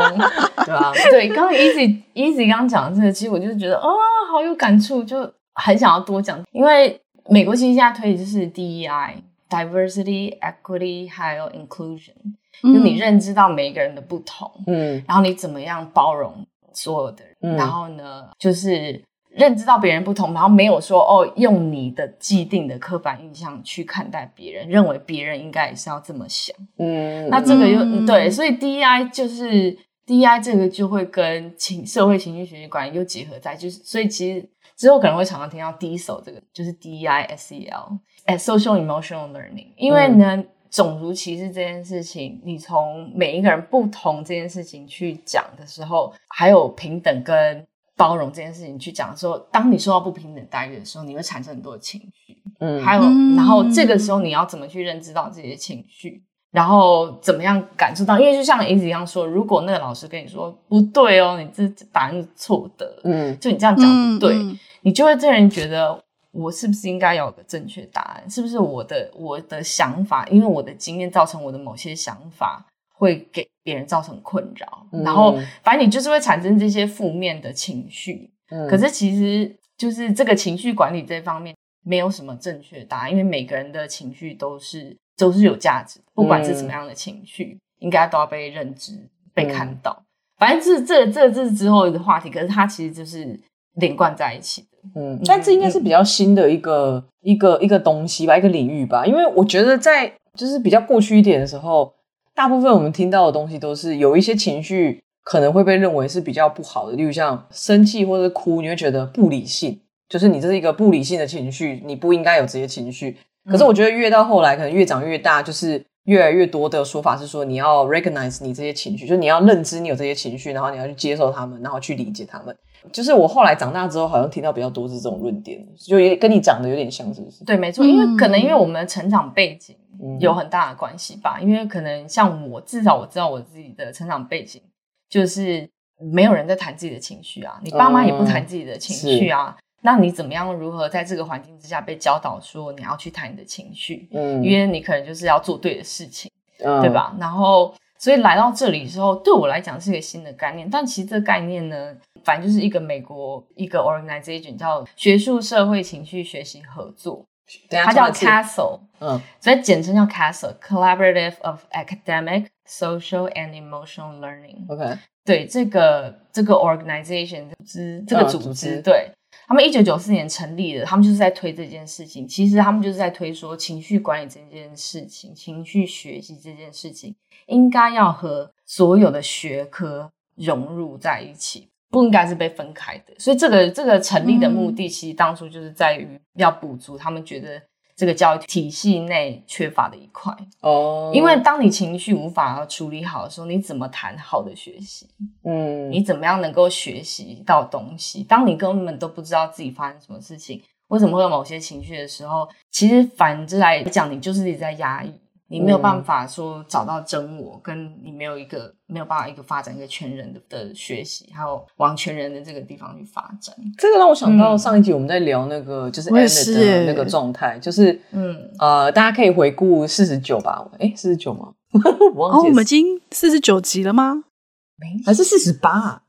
[0.64, 3.90] 对啊，对，刚刚 Easy Easy 刚刚讲的这个，其实我就是觉得，哦，
[4.32, 5.24] 好有感触，就
[5.56, 9.16] 很想要多讲，因为美国其实现在推的就是 DEI。
[9.50, 12.16] Diversity, equity，还有 inclusion，
[12.64, 38.00] 就你认知到每一个人的不同，嗯，然后你怎么样包容所有的人，嗯、然后呢，就是认知到别人不同，然后没有说哦，用你的既定的刻板印象去看待别人，认为别人应该也是要这么想，嗯，那这个又、嗯、对，所以 DEI 就是 DEI 这个就会跟情社会情绪学习管理又结合在，就是所以其实之后可能会常常听到 DESL 这个，就是 DEI-SEL。
[38.26, 53.02] 哎，social emotional learning，因为呢，嗯、种族歧视这件事情，你从每一个人不同这件事情去讲的时候，还有平等跟包容这件事情去讲的时候，当你受到不平等待遇的时候，你会产生很多的情绪，嗯，还有，
[53.36, 58.18] 然后这个时候你要怎么去认知到自己的情绪，然后怎么样感受到？
[58.18, 66.02] 因为就像一直一样说，如果那个老师跟你说不对哦，你这答案是错的，嗯，就你这样讲不对，嗯嗯、你就会这人觉得。
[66.36, 68.28] 我是不是应该有个正确答案？
[68.28, 78.32] 是不是我的我的想法，因为我的经验造成我的某些想法会给别人造成困扰，嗯、然后反正你就是会产生这些负面的情绪。
[78.50, 88.94] 嗯、可是其实就是这个情绪管理这方面没有什么正确答案，因为每个人的情绪都是都是有价值，不管是什么样的情绪，嗯、应该都要被认知、
[89.34, 89.96] 被看到。
[90.00, 90.06] 嗯、
[90.38, 93.40] 反正这这这这是之后的话题，可是它其实就是
[93.76, 94.68] 连贯在一起的。
[94.96, 99.06] 嗯，但这应该是比较新的一个、嗯、一个一个东西吧，一个领域吧。
[99.06, 101.94] 因为我觉得在就是比较过去一点的时候，
[102.36, 113.16] 大部分我们听到的东西都是有一些情绪可能会被认为是比较不好的，例如像生气或者哭，你会觉得不理性，就是你这是一个不理性的情绪，你不应该有这些情绪。
[113.50, 122.56] 可是我觉得越到后来，可能越长越大，就是越来越多的说法是说，你要 recognize 你这些情绪，就是你要认知你有这些情绪，然后你要去接受他们，然后去理解他们。
[122.92, 127.44] 就是我后来长大之后，好像听到比较多是这种论点，就也跟你讲的有点像，是不是？
[127.46, 129.76] 对，没错，因为可能因为我们的成长背景
[130.20, 131.38] 有很大的关系吧。
[131.40, 134.62] 嗯、因为可能像我，至少我知道我自己的成长背景，
[135.10, 135.70] 就是
[136.12, 139.56] 没有人在谈自己的情绪啊，你爸妈也不谈自己的情绪啊。
[139.84, 140.54] 嗯那你怎么样？
[140.54, 144.08] 如何在这个环境之下被教导说你要去谈你的情绪？
[144.14, 146.32] 嗯，因为你可能就是要做对的事情，
[146.64, 147.14] 嗯、对吧？
[147.20, 150.70] 然后，所以来到这里之后，对我来讲是一个新的概念。
[150.70, 151.94] 但其实这个概念呢，
[152.24, 157.26] 反正就是一个美国一个 organization 叫学术社会情绪学习合作，
[157.70, 164.66] 它叫 Castle，嗯，所以简称叫 Castle，Collaborative of Academic, Social and Emotional Learning。
[164.70, 169.12] OK，对这个这个 organization 组织，这个组织，嗯、组织对。
[169.54, 172.28] 他们一九九四年成立的，他们就是在推这件事情。
[172.28, 183.14] 其实他们就是在推说，情绪管理这件事情，情绪学习这件事情，应该要和所有的学科融入在一起，不应该是被分开的。
[183.20, 187.62] 所以，这个这个成立的目的，其实当初就是在于要补足他们觉得。
[188.04, 191.16] 这个教育体系内缺乏的一块哦，oh.
[191.16, 195.08] 因为当你情绪无法处理好的时候，你怎么谈好的学习？
[195.46, 198.22] 嗯，你怎么样能够学习到东西？
[198.24, 205.14] 当你根本都不知道自己发生什么事情，为什么会有某些情绪的时候，其实反之来讲，你就是一直在压抑。
[205.54, 213.56] 你没有办法说找到真我，跟你没有一个没有办法一个发展一个全人的的学习，还有往全人的这个地方去发展。
[213.78, 220.68] 这个让我想到上一集我们在聊那个、嗯、就是 Emmett 的那个状态，就是嗯呃，大家可以回顾四十九吧？
[220.80, 221.54] 哎，四十九吗？
[222.16, 224.24] 我忘记哦，我们已经四十九集了吗？
[224.78, 226.02] 没，还是四十八？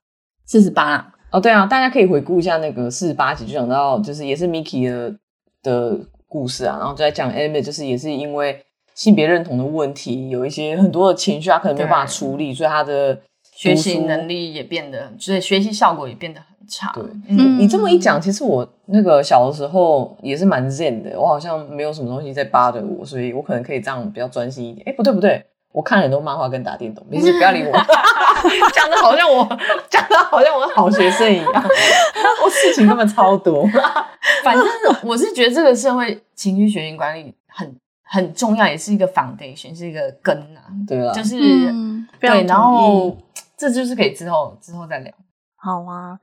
[0.47, 1.13] 四十八？
[1.31, 5.15] 哦，对啊，大家可以回顾一下那个四十八集，就讲到就是也是 Mickey 的
[5.63, 8.65] 的故事啊，然后就在讲 Emmett 就是也是因为。
[8.95, 13.21] 性别认同的问题，有一些很多的情绪，他可能没有办法处理，所以他的
[13.53, 16.93] 学习能力也变得，所以学习效果也变得很差。
[16.95, 24.89] 对，嗯，你这么一讲，其实我那个小的时候也是蛮 zen 的，我好像没有什么东西在 bother 我，所以我可能可以这样比较专心一点。
[24.89, 27.73] 哎，不对不对，我看很多漫画跟打电动，没事不要理我，
[28.73, 29.45] 讲的好像我
[29.91, 31.65] 讲的好像我好学生一样，
[32.45, 33.69] 我事情根本超多。
[34.45, 34.65] 反正
[35.03, 37.75] 我是觉得这个社会情绪学习管理很。
[38.05, 40.63] 很重要，也是一个 foundation，是一个根啊。
[40.87, 41.37] 对啊，就是、
[41.71, 43.17] 嗯、对，然后
[43.57, 45.13] 这就是可以之后之后再聊。
[45.57, 46.19] 好啊，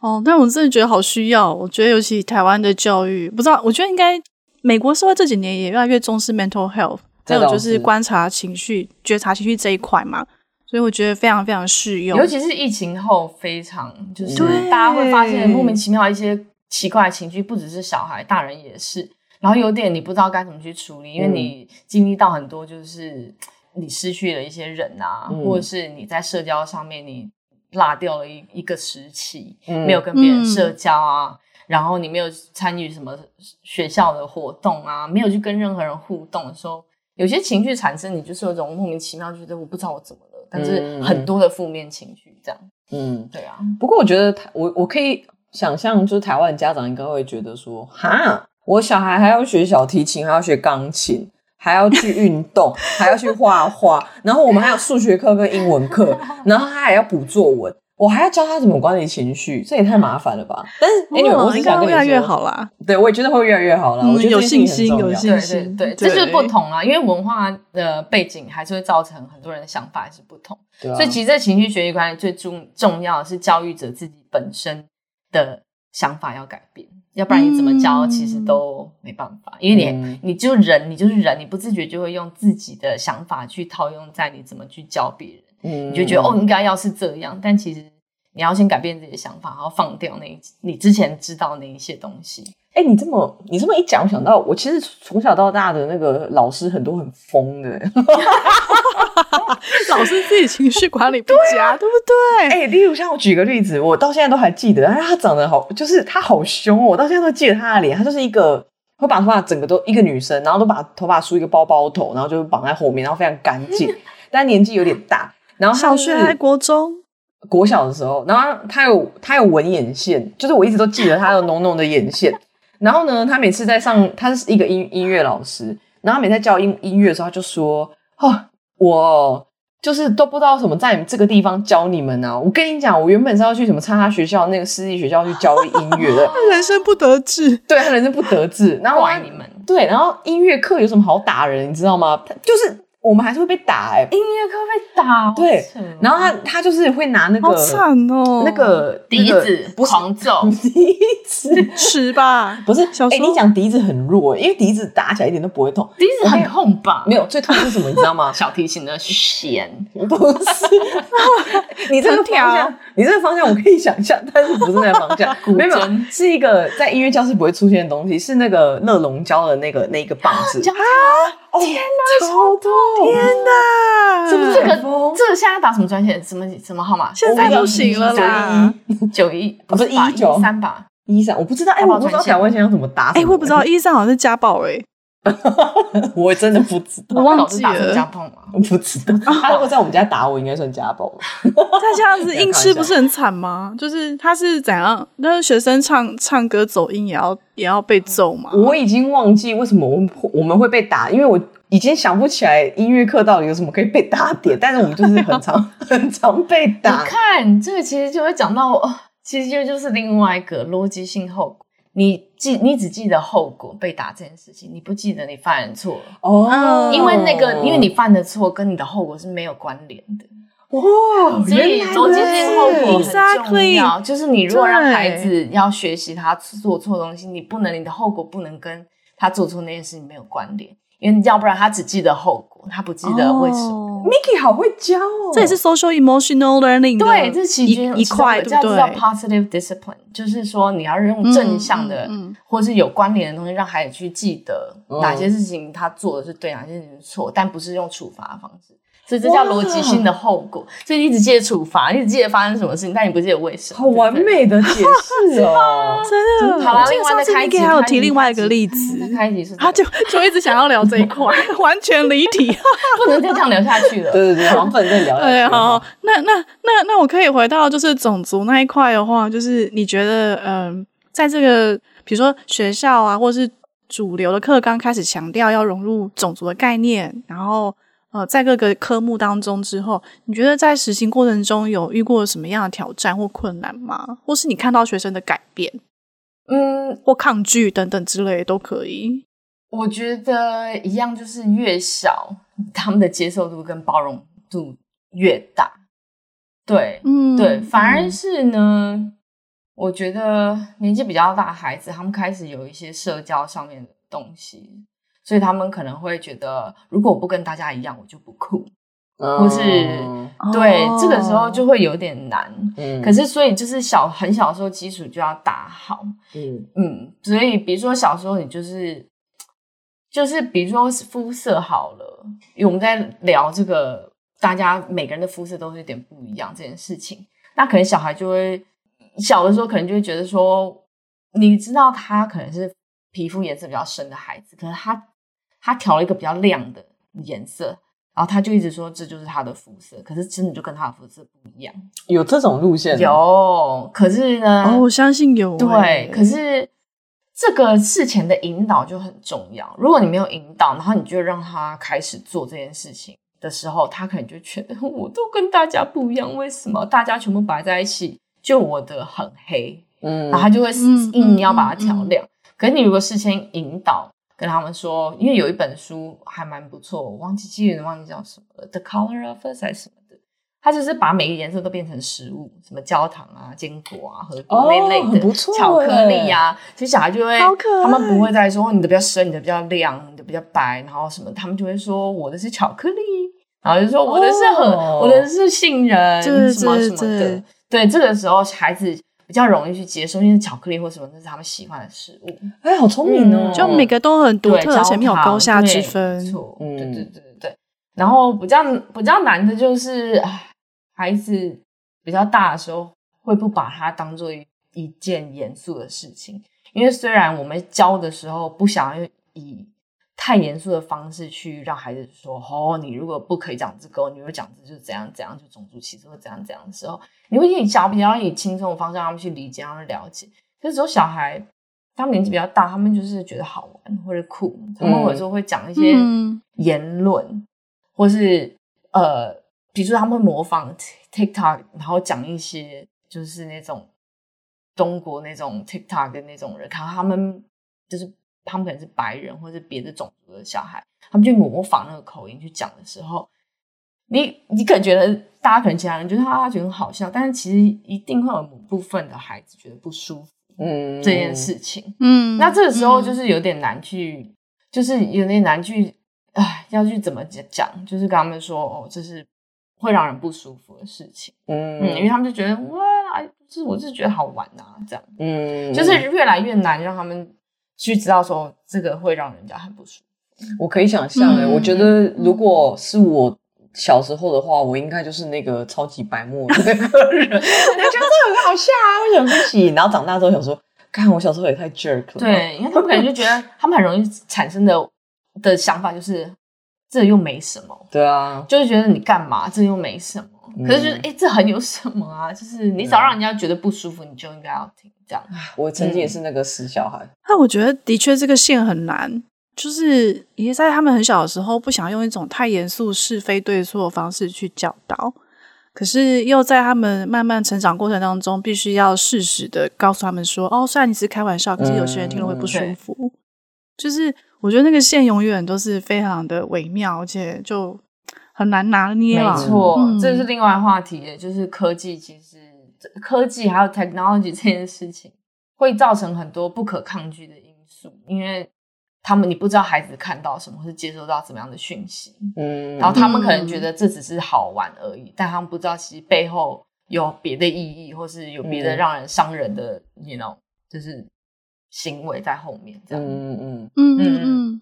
[0.00, 1.52] 哦，但我真的觉得好需要。
[1.52, 4.20] 我觉得尤其台湾的教育，不知道，我觉得应该
[4.62, 10.26] 美国社会这几年也越来越重视 mental health，还有就是观察情绪、觉察情绪这一块嘛。
[10.68, 16.36] 所以我觉得非常非常适用，尤其是疫情后，非常就是大家会发现莫名其妙一些
[16.70, 19.08] 奇怪的情绪，不只是小孩，大人也是。
[19.40, 23.34] 然后有点你不知道该怎么去处理，因为你经历到很多，就是
[23.74, 27.30] 你失去了一些人啊，嗯、或者是你在社交上面你
[27.72, 33.18] 落掉了一一个时期，嗯、没有跟别人社交啊，嗯、然后你没有参与什么
[33.62, 36.82] 学校的活动啊，没有去跟任何人互动的时候，
[37.16, 42.58] 有些情绪产生，你就是有种莫名其妙觉得我不知道我怎么了，但是很多的负面情绪这样，
[42.92, 43.58] 嗯，对啊。
[43.78, 48.48] 不过我觉得我我可以想象，就是台湾家长应该会觉得说，哈。
[48.66, 60.64] 我小孩还要学小提琴，还要学钢琴，还要去运 动，还要去画画，然后我们还有数学课跟英文课，然后他还要补作文，我还要教他怎么管理情绪，这也太麻烦了吧？
[60.80, 62.68] 但是 anyway，我是想跟你说，越来越好啦。
[62.86, 64.02] 对，我也觉得会越来越好啦。
[64.04, 65.76] 嗯、我觉得有信心，有信心。
[65.76, 70.58] 对，对，对，这就是不同啊，因为文化的背景还是会造成很多人的想法还是不同。
[70.80, 74.84] 對啊、所以，其实这情绪学习管理最重重要的是教育者自己本身
[75.32, 76.86] 的想法要改变。
[77.16, 87.82] 要不然你怎么教，其实都没办法，嗯、因为你、嗯、你就人，你就是人，你不自觉就会用自己的想法去套用在你怎么去教别人，嗯，你就觉得哦，应该要是这样，但其实
[88.32, 92.44] 你要先改变自己的想法，然后放掉那一你之前知道那一些东西。
[92.76, 97.70] 哎、欸，你这么你这么一讲，我想到我其实从小到大的那个老师很多很疯的。
[99.88, 102.48] 老师自己情绪管理不佳，对，啊、对不对？
[102.50, 108.62] 哎、欸，例如像我举个例子，我到现在都还记得，哎，他长得好，就是他好凶哦，我到现在都记得他的脸，他就是一个
[108.98, 113.90] 会把头发整个都一个女生，然后都把头发梳一个包包头，然后就绑在后面，然后非常干净，
[114.30, 115.32] 但年纪有点大。
[115.56, 116.92] 然后小学还国中，
[117.48, 122.38] 国小的时候，然后他有他有纹眼线，就是我一直都记得他有浓浓的眼线。
[122.78, 128.40] 然后呢，他每次在上，他是一个音音乐老师，然后每次在教音音乐的时候，他就说：“哦。”
[128.78, 129.46] 我
[129.80, 132.38] 就是都不知道什么在你们这个地方教你们啊！
[132.38, 142.20] 我跟你讲，我原本是要去什么插他学校那个私立学校去教音乐的， 他人生不得志，对他人生不得志，然后怪你们，对，然后音乐课有什么好打人，你知道吗？
[142.26, 142.85] 他就是。
[143.06, 145.64] 我们还是会被打哎、欸，音乐课被打，对，
[146.00, 151.54] 然后他他就是会拿那个，好惨哦，那个笛子狂揍，笛子。
[151.76, 157.04] 吃吧， 不是，哎、欸，你讲笛子很弱，因为笛子打起来一点都不会痛，笛子很痛吧？
[157.06, 157.88] 没有，最痛是什么？
[157.88, 158.32] 你知道吗？
[158.34, 159.70] 小提琴的弦，
[160.08, 160.66] 不是，
[161.92, 165.78] 你这个方向，你这个方向我可以想象，但是不是那个方向，没有，
[166.10, 170.60] 是一个在音乐教室不会出现的东西，是那个热熔胶的那个那个棒子。
[170.68, 170.74] 啊。
[171.60, 172.70] 天哪，超痛！
[173.04, 174.76] 天哪，是不是这个？
[175.16, 176.22] 这个现在打什么专线？
[176.22, 177.12] 什么什么号码？
[177.14, 178.72] 现在都行了啦！
[179.12, 180.86] 九一不是一九三吧？
[181.06, 183.12] 一三我不知道，哎，我不知道两万先生怎么打？
[183.14, 184.80] 哎，我不知道一三好像是家暴哎，
[186.14, 188.32] 我真的不知道，我忘记了家暴吗？
[188.52, 191.12] 我不知道， 他如果在我们家打我，应该算家暴。
[191.42, 193.74] 他这样子硬吃不是很惨吗？
[193.78, 195.06] 就是他是怎样？
[195.16, 198.50] 那学生唱唱歌走音也要也要被揍吗？
[198.54, 201.40] 我已经忘记为什么我们我们会被打，因为我。
[201.68, 207.02] 已经想不起来音乐课到底有什么可以被打点，但是我们就是很常 很常被打。
[207.02, 208.88] 你看这个其实就会讲到，哦，
[209.24, 211.66] 其实就就是另外一个逻辑性后果。
[211.94, 220.26] 你记你只记得后果被打这件事情，你不记得你犯的错哦，因为那个因为你犯的错跟你的后果是没有关联的。
[220.70, 220.82] 哇，
[221.46, 224.00] 所以逻辑性后果很重要。
[224.00, 230.70] 就是你如果让孩子要学习他做错东西，你不能你的后果不能跟他做错那件事情没有关联。
[230.98, 233.92] 因为要不然他只记得后果，他不记得为什么。
[233.92, 238.76] Oh, Mickey 好会教哦，这也是 social emotional learning 对，这是其中一块，对不对？
[238.76, 248.74] 叫 positive discipline，就是说你要用正向的，嗯嗯、或是有关联的东西，让孩子去记得哪些事情他做的是对，哪些事情是错，但不是用处罚的方式。
[249.08, 250.66] 所以这叫逻辑性的后果。
[250.84, 253.78] 所以你一直记得处罚，你一直记得发生什么事情，但你不记得为什么。
[253.80, 256.64] 好完美的解释哦， 真的。
[256.64, 262.46] 好了，另外再开还有提另外一个例子，开一集是他就就一直想要聊这一块， 完全离题，
[263.04, 264.10] 不能再这样聊下去了。
[264.10, 265.18] 对对对，好像不能再聊。
[265.20, 273.48] 对，好，那那那那我可以回到就是种族那一块的话，就是你觉得，嗯、呃，在这个比如说学校啊，或是
[273.88, 277.74] 主流的课刚开始强调要融入种族的概念，然后。
[278.16, 284.18] 呃，在各个科目当中之后，你觉得在实行过程中有遇过什么样的挑战或困难吗？
[284.24, 285.72] 或是你看到学生的改变，
[286.48, 289.26] 嗯，或抗拒等等之类都可以。
[289.68, 292.34] 我觉得一样，就是越小，
[292.72, 294.76] 他们的接受度跟包容度
[295.10, 295.72] 越大。
[296.64, 299.12] 对，嗯，对，反而是呢，嗯，
[299.74, 304.84] 我觉得年纪比较大的孩子，他们开始有一些社交上面的东西。
[305.26, 308.64] 所以他们可能会觉得，如果我不跟大家一样，我就不酷，
[309.18, 309.60] 或、嗯、是
[310.52, 312.48] 对、哦、这个时候就会有点难。
[312.76, 316.04] 嗯，可是所以就是小很小的时候基础就要打好。
[316.36, 319.04] 嗯嗯，所以比如说小时候你就是
[320.12, 324.08] 就是比如说肤色好了，因为我们在聊这个，
[324.38, 328.64] 大家每个人的肤色都是有点不一样这件事情，那可能小孩就会
[329.18, 330.86] 小的时候可能就会觉得说，
[331.32, 332.72] 你知道他可能是
[333.10, 335.02] 皮肤颜色比较深的孩子，可是他。
[335.66, 336.80] 他调了一个比较亮的
[337.24, 337.76] 颜色，
[338.14, 341.74] 然后他就一直说这就是他的肤色，可是真的就跟他的肤色不一样。
[342.06, 342.96] 有这种路线？
[343.00, 344.64] 有，可是呢？
[344.64, 345.56] 哦，我相信有。
[345.56, 346.70] 对，可是
[347.34, 349.74] 这个事前的引导就很重要。
[349.76, 359.82] 如果你没有引导，然后你就让他开始做这件事情的时候，他可能就觉得我都跟大家不一样，为什么大家全部摆在一起，就我的很黑？
[360.02, 360.70] 嗯，然后他就会
[361.12, 362.22] 硬要把它调亮。
[362.22, 364.08] 嗯嗯嗯嗯、可是你如果事先引导。
[364.36, 370.16] 跟他们说，因为有一本书还蛮不错，我忘记记得忘记叫什么了，《The Color of Us》还是什么的，
[370.60, 377.38] 他就是把每个颜色都变成食物，什么焦糖啊、坚果啊和那类的巧克力啊，其实小孩就会，
[377.82, 382.96] 他们不会再说你的比较深，你的比较亮，你的比较白，然后什么，他们就会说我的是巧克力，
[383.62, 386.30] 然后就说我的是很，我的是杏仁，什
[386.66, 388.94] 么什么的，对，这个时候孩子。
[389.26, 392.38] 比较容易去接受，因为巧克力或什么那是他们喜欢的食物。
[392.62, 393.52] 哎，好聪明哦！
[393.52, 396.22] 就每个都很独特，而且没有高下之分。
[396.22, 397.56] 没错，对对对对对。
[397.94, 398.62] 然后比较
[398.94, 400.22] 比较难的就是，
[400.94, 401.58] 孩子
[402.04, 402.90] 比较大的时候
[403.22, 404.30] 会不把它当做
[404.74, 406.40] 一件严肃的事情，
[406.72, 409.66] 因为虽然我们教的时候不想要以
[410.16, 420.28] 太严肃的方式去让孩子说：“哦，你如果不可以讲这个，你如果讲这就怎样怎样，就种族歧视或怎样怎样的时候。”你会以小比较以轻松的方式让他们去理解，让他们了解。
[420.60, 421.44] 可是只有小孩，
[421.94, 425.94] 他们年纪比较大，他们就是觉得好玩或者酷，他们有时候会讲一些
[426.56, 427.46] 言论，嗯、
[427.94, 428.56] 或是
[428.92, 429.32] 呃，
[429.72, 430.74] 比如说他们会模仿
[431.12, 433.88] TikTok，然后讲一些就是那种
[434.74, 437.44] 中国那种 TikTok 的那种人，看他们
[437.88, 438.10] 就是
[438.44, 443.28] 他们可能是白人或者别的种族的小孩，他们去模仿那个口音去讲的时候，
[444.08, 450.28] 你你可能觉得大家可能其他人觉得他觉得很好笑，但是其实一定会有某部分的孩子觉得不舒服，
[450.58, 454.34] 嗯，这件事情，嗯，那这个时候就是有点难去，嗯、
[454.70, 455.94] 就是有点难去，
[456.32, 459.26] 哎，要去怎么讲，就是跟他们说哦，这是
[459.78, 467.28] 会让人不舒服的事情，嗯嗯，因为他们就觉得哇，就是我是觉得好玩呐、啊，这样，嗯，就是越来越难让他们
[467.76, 470.44] 去知道说这个会让人家很不舒服。
[470.58, 473.36] 我可以想象哎、欸，嗯、我觉得如果是我
[473.76, 479.74] 小时候的话，我应该就是那个超级白目的那个人， 我觉得这很好笑啊，为什么不行？
[479.74, 480.58] 然后长大之后想说，
[480.90, 482.14] 看我小时候也太 jerk 了。
[482.18, 484.74] 对，因为他们可能就觉得他们很容易产生的
[485.42, 486.32] 的想法就是
[486.90, 487.86] 这又没什么。
[487.90, 489.48] 对啊，就是觉得你干嘛？
[489.48, 490.28] 这又没什么。
[490.66, 492.32] 可是，哎、欸，这很有什么啊？
[492.32, 495.22] 就是你只要让人家觉得不舒服，你就应该要听这样。
[495.54, 497.06] 我曾经也是那个死小孩。
[497.28, 499.22] 那、嗯、我觉得的确这个线很难，
[499.56, 505.12] 就是也在他们很小的时候，不想用一种太严肃是非对错的方式去教导，
[505.72, 512.94] 可是又在他们慢慢成长过程当中，必须要适时的告诉他们说：“哦，虽然你是开玩笑，可是有些人听了会不舒服。
[513.00, 513.10] 嗯”
[513.76, 517.80] 就是我觉得那个线永远都是非常的微妙，而且就。
[518.38, 522.36] 很难拿捏，没错，嗯、这是另外话题，就是科技其实
[523.00, 525.10] 科技还有 technology 这件事情
[525.56, 528.46] 会造成很多不可抗拒的因素，因为
[529.08, 540.34] 他们你不知道孩子看到什么，或是接收到怎么样的讯息，嗯，然后他们可能觉得这只是好玩而已，嗯、但他们不知道其实背后有别的意义，或是有别的让人伤人的，you know，
[540.68, 541.06] 就是
[541.70, 543.70] 行为在后面，这样，嗯嗯嗯。
[543.76, 544.20] 嗯嗯。
[544.24, 544.60] 嗯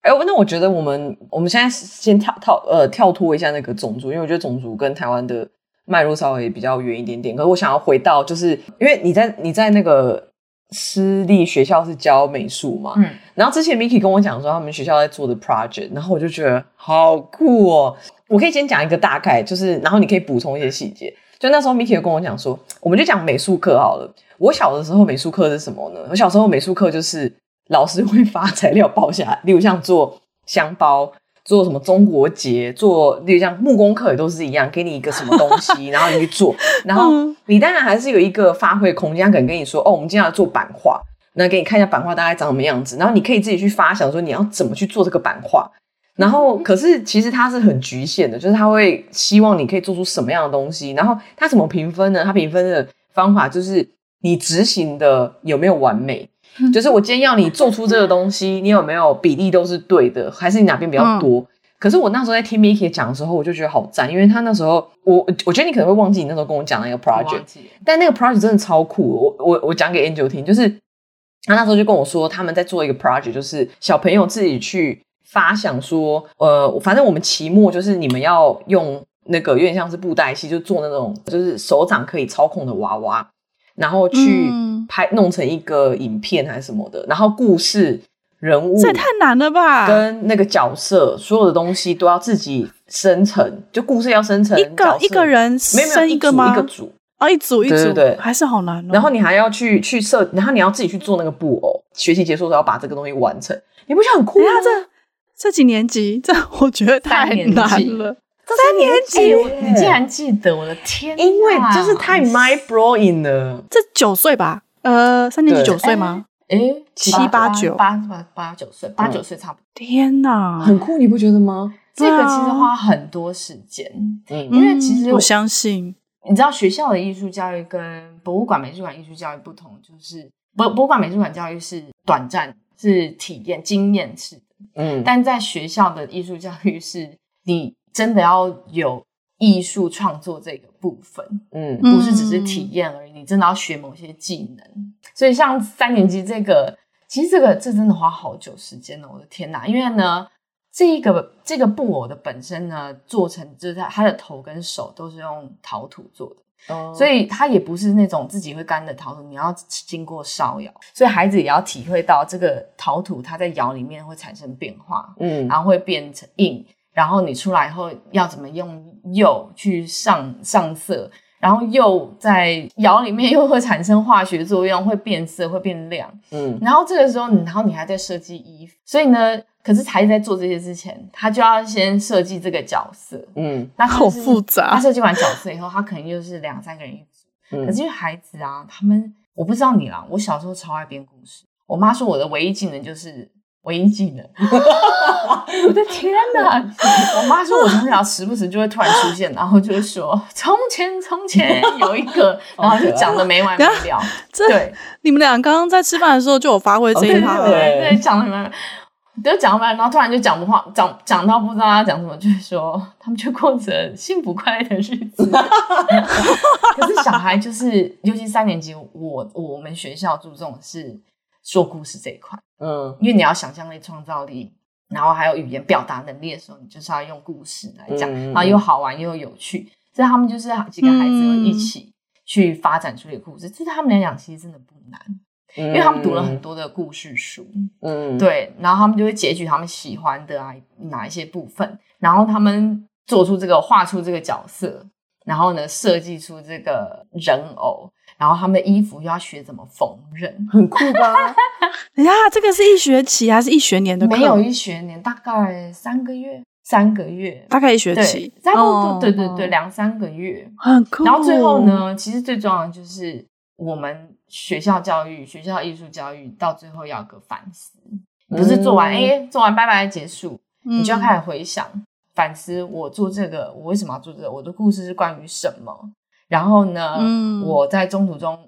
[0.00, 5.46] 哎，那我觉得我们我们现在先跳跳呃跳脱一下那个种族，因为我觉得种族跟台湾的
[5.84, 7.36] 脉络稍微比较远一点点。
[7.36, 10.31] 可是我想要回到，就是因为你在你在那个
[10.72, 17.96] 私立学校是教美术嘛，嗯，然后之前 Miki 跟我讲说他们学校在做的 project，然后我就觉得好酷哦。
[18.28, 21.14] 我可以先讲一个大概，就是然后你可以补充一些细节。
[21.38, 24.12] 就那时候 Miki 跟我讲说，我们就讲美术课好了。
[24.38, 26.00] 我小的时候美术课是什么呢？
[26.10, 27.32] 我小时候美术课就是。
[27.68, 31.10] 老师会发材料包下来，例如像做香包，
[31.44, 37.10] 做什么中国结，做例如像木工课也都是一样，给你一个什么东西， 然后你去做，然后
[37.46, 41.00] 你当然还是有一个发挥空间，他可能跟你说，哦，我们今天要做版画，
[41.34, 45.68] 那给你看一下版画大概长什么样子，然后你可以自己去发想说你要怎么去做这个版画，
[46.16, 52.24] 然后可是其实它是很局限的，就是他会希望你可以做出什么样的东西，然后他怎么评分呢？
[52.24, 53.88] 他评分的方法就是
[54.20, 56.28] 你执行的有没有完美。
[56.72, 61.40] 就是我今天要你做出这个东西，你有没有比例都是对的，还是你哪边比较多？
[61.40, 61.46] 嗯、
[61.78, 69.02] 可是我那时候在听 Miki 讲的时候，我就觉得好赞，因为他那时候我我觉得你可能会忘记你那时候跟我讲那个 project，但那个 project 真的超酷。
[69.02, 70.68] 我我我讲给 Angel 听，就是
[71.44, 83.26] 他那时候就跟我说，他们在做一个 project，就是小朋友自己去发想说，呃，反正我们期末就是你们要用那个有点像是布袋戏，就做那种就是手掌可以操控的娃娃。
[83.74, 84.50] 然后去
[84.88, 88.00] 拍弄成一个影片还是什么的，然后故事
[88.38, 89.86] 人物这也太难了吧？
[89.86, 96.52] 跟那个角色所有的东西都要自己生成，就故事要生成一个一个人生一个吗？
[96.52, 98.90] 一个组哦，一组一组，对对对，还是好难哦。
[98.92, 103.56] 然后你还要去去设，然后你要自己去做那个布偶，学习结束之后把这个东西完成，
[103.86, 104.46] 你不觉得很酷吗？
[104.62, 104.70] 这
[105.38, 108.16] 这几年级，这我觉得太难了。
[108.56, 110.54] 三年级，你竟然记得？
[110.56, 111.18] 我的天！
[111.18, 113.62] 因为就是太 mind blowing 了。
[113.70, 114.62] 这九岁吧？
[114.82, 116.26] 呃，三年级九岁吗？
[116.48, 116.58] 哎，
[116.94, 119.64] 七八九，八八八九岁，八九岁差不多。
[119.74, 121.72] 天哪，很酷，你不觉得吗？
[121.94, 123.90] 这个其实花很多时间，
[124.28, 125.94] 嗯，因为其实我相信，
[126.28, 134.42] 你知道学校的艺术教育跟博物馆、美术馆艺术教育不同，就是博博物馆、美术馆教育是短暂，是体验、经验式的，
[134.74, 137.10] 嗯，但在学校的艺术教育是
[137.44, 137.74] 你。
[137.92, 139.04] 真的要有
[139.38, 143.12] 艺术创作这个部分，嗯，不是只是体验而已。
[143.12, 146.76] 你真的要学某些技能，所以像三年级这个，
[147.08, 149.08] 其实这个这真的花好久时间了。
[149.12, 149.66] 我的天哪！
[149.66, 150.26] 因为呢，
[150.72, 166.64] 这一个这个布偶的本身呢，做成就是它它的头跟手都是用陶土做的，哦，所以它也不是那种自己会干的陶土，你要经过烧窑，所以孩子也要体会到这个陶土它在窑里面会产生变化，嗯，然后会变成硬。
[166.92, 168.82] 然后你出来以后要怎么用
[169.14, 176.08] 釉去上上色，然后釉在窑里面又会产生化学作用，会变色，会变亮。
[176.30, 183.20] 嗯，然后这个时候，然后你还在设计衣服，所以呢，可是孩子在做这些之前，他就要先设计这个角色。
[183.34, 184.70] 嗯，那好复杂。
[184.70, 187.56] 他设计完角色以后，他可能又是两三个人一组。
[187.56, 191.44] 嗯，可是因为孩子啊，他们我不知道你啦，我小时候超爱编故事。
[191.66, 193.30] 我妈说我的唯一技能就是
[193.62, 194.24] 唯一技能。
[195.66, 196.56] 我的天哪！
[197.22, 204.00] 我妈说我从小时不时就会突然出现，然后就会说从前从前 有一个，然后就讲的没完没了。
[204.32, 208.50] 对，你们俩刚刚在吃饭的时候就有发挥这一趴，对对，讲的没完。
[209.22, 215.30] 就讲完，然后突然就讲不话，讲讲到不知道要讲什么，就是说他们就过着幸福快乐的日子。
[216.74, 220.98] 可是小孩就是，尤其三年级，我我们学校注重的是
[221.44, 224.52] 说故事这一块，嗯，因为你要想象力、创造力，
[224.88, 229.70] 然后还有语言表达能力的时候，你就是要用故事来讲，嗯、然后又好玩又有趣。
[229.92, 231.92] 所以他们就是几个孩子会一起
[232.24, 235.00] 去发展出一个故事，这、嗯、对他们来讲其实真的不难。
[235.54, 237.46] 因为他们读了很多的故事书，
[237.82, 244.86] 嗯，对，然后他们就会截取他们喜欢的啊哪一些部分，然后他们做出这个画出这个角色，
[245.26, 247.92] 然后呢设计出这个人偶，
[248.22, 251.12] 然后他们的衣服又要学怎么缝纫，很酷吧？
[251.96, 254.16] 哎呀，这个是一学期还是一学年的课？
[254.16, 261.04] 没有一学年，大概三个月，三个月，大概一学期，差不多，对对对，两三个月，很酷。
[261.04, 264.08] 然后最后呢，其实最重要的就是我们。
[264.28, 267.72] 学校教育、学校艺术教育到最后要有个反思，
[268.30, 271.66] 不是做完哎、做完拜拜结束，嗯、你就要开始回想
[272.14, 272.62] 反思。
[272.62, 274.32] 我做这个，我为什么要做这个？
[274.32, 275.70] 我的故事是关于什么？
[276.32, 278.38] 然后呢，嗯、我在中途中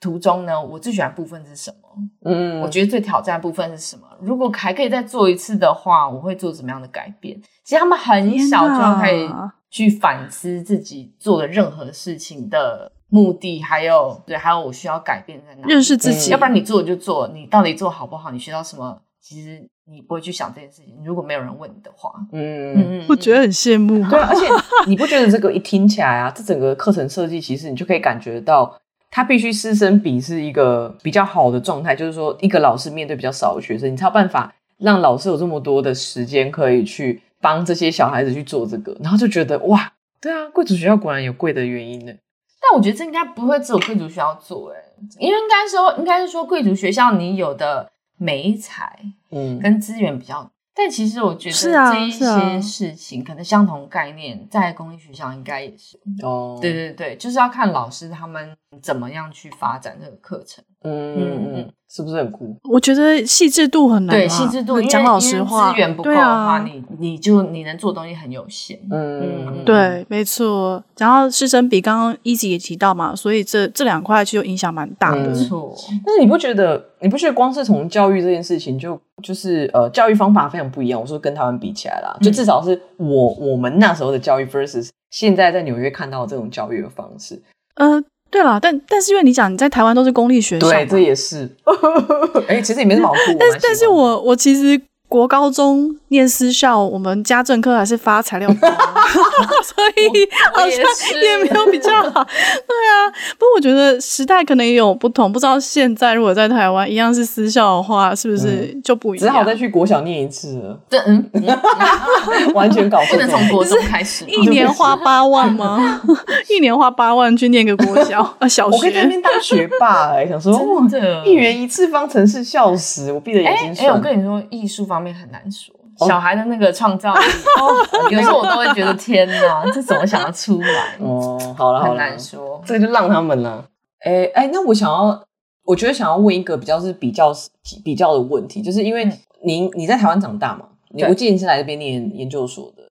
[0.00, 1.88] 途中呢，我最喜欢的部分是什么？
[2.24, 4.06] 嗯，我觉得最挑战的部分是什么？
[4.20, 7.38] 如果还可以再做一次的话，我会做怎么样的改变？
[7.62, 9.28] 其实他们很小就可以
[9.68, 12.90] 去反思自己做的任何事情的。
[13.10, 15.72] 目的还有对，还有我需要改变在哪里？
[15.72, 18.32] 认识自己，要不然你做就做，你到底做好不好？
[18.32, 19.02] 你学到什么？
[19.20, 20.94] 其实你不会去想这件事情。
[21.04, 23.98] 如果没有人问你的话，嗯嗯，我觉得很羡慕。
[24.08, 24.46] 对，而且
[24.88, 28.78] 你不觉得这个一听起来啊，这整个课程设计，其实你就可以感觉到，
[29.10, 42.12] 他必须师生比是一个比较好的状态，就是说，一个老师面对比较少的学生，你才有办法让老师有这么多的时间可以去帮这些小孩子去做这个，然后就觉得哇，对啊，贵族学校果然有贵的原因呢。
[42.60, 44.78] 但我觉得这应该不会只有贵族学校做哎，
[45.18, 48.98] 因为应该说，应该是说贵族学校你有的媒材，
[49.34, 50.40] 嗯，跟资源比较。
[50.42, 51.54] 嗯、但其实我觉得
[51.92, 56.58] 这一些事情，可能相同概念在公立学校应该也是哦。
[56.62, 60.64] 对对对，就是要看老师他们怎么样去发展这个课程。
[60.84, 61.70] 嗯嗯嗯。
[61.86, 62.56] 是不是很酷？
[62.68, 64.16] 我觉得细致度很难。
[64.16, 68.76] 对，细致度，讲老实话，资源不够的话，你你就你能做的东西很有限。
[68.90, 70.82] 嗯，对，没错。
[70.98, 75.28] 然后师生比，刚刚 Easy 也提到嘛，所以这这两块其实影响蛮大的。
[75.28, 75.72] 没错。
[76.04, 76.84] 但是你不觉得？
[76.98, 81.00] 你不觉得光是从教育这件事情，就就是呃，教育方法非常不一样。
[81.00, 87.40] 我说跟台湾比起来啦，就至少是我我们那时候的教育 versus 现在在纽约看到的这种教育的方式。
[87.76, 88.04] 嗯。
[88.34, 91.48] 对了，但但是因为你讲你在台湾都是公立学校，对，这也是。
[92.48, 93.36] 哎、欸，其实也没什么好哭。
[93.38, 94.80] 但是但是我我其实。
[95.14, 98.68] 国高中念私校，我们家政课还是发材料包，
[99.62, 102.24] 所以好像也没有比较好。
[102.24, 103.06] 对啊，
[103.38, 109.28] 不过我觉得时代可能也有不同，不知道现在如果在台湾一样是私校的话，是不是就不一样？
[109.28, 110.76] 只好再去国小念一次了。
[110.90, 111.24] 对，嗯，
[112.52, 116.02] 完全搞错，不能从国中开始，一年花八万吗？
[116.50, 118.76] 一年花八万去念个国小啊，小学。
[118.76, 120.58] 我可以在那边当学霸哎，想说
[120.90, 123.12] 真的，一元一次方程式，笑死！
[123.12, 123.88] 我闭着眼睛算。
[123.88, 125.03] 哎，我跟你说，艺术方。
[125.12, 125.74] 很难说，
[126.06, 127.20] 小孩的那个创造力，
[127.60, 128.38] 哦、 有时候。
[128.38, 130.96] 我都会觉得天哪， 这怎么想要出来？
[131.00, 133.64] 哦，好了，很难说，这个就让他们了。
[134.00, 135.24] 哎、欸、哎、欸，那我想要，
[135.64, 137.32] 我觉得想要问一个比较是比较
[137.84, 139.08] 比较的问题，就是因为
[139.44, 142.82] 你你在台湾长大嘛，你我记得你是来这边念研究所的，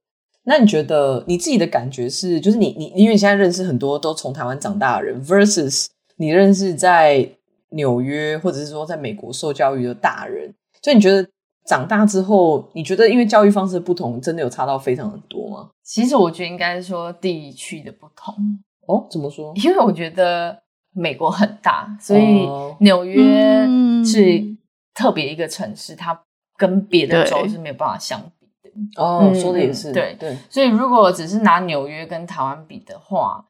[0.46, 5.88] 那你觉得你自己的感觉是，就是你你因为你现在认识很多都从台湾长大的人，versus
[6.18, 7.30] 你认识在
[7.70, 11.28] 纽约或者是说在美国受教育的大人，所以你觉得？
[11.66, 15.70] 长大之后，你觉得因为教育方式的不同，真的有差到非常的多吗？
[15.82, 18.36] 其实我觉得应该是说地区的不同
[18.88, 19.08] 哦。
[19.10, 19.54] 怎么说？
[19.56, 20.62] 因为我觉得
[20.94, 22.50] 美国很大，所以
[22.82, 23.66] 纽约
[24.06, 24.44] 是
[24.94, 26.22] 特别一个城市，它
[26.58, 29.02] 跟别的州是没有办法相比的。
[29.02, 29.94] 哦，嗯、说的也是。
[29.94, 33.46] 对对，所以如果只是拿纽约跟台湾比的话，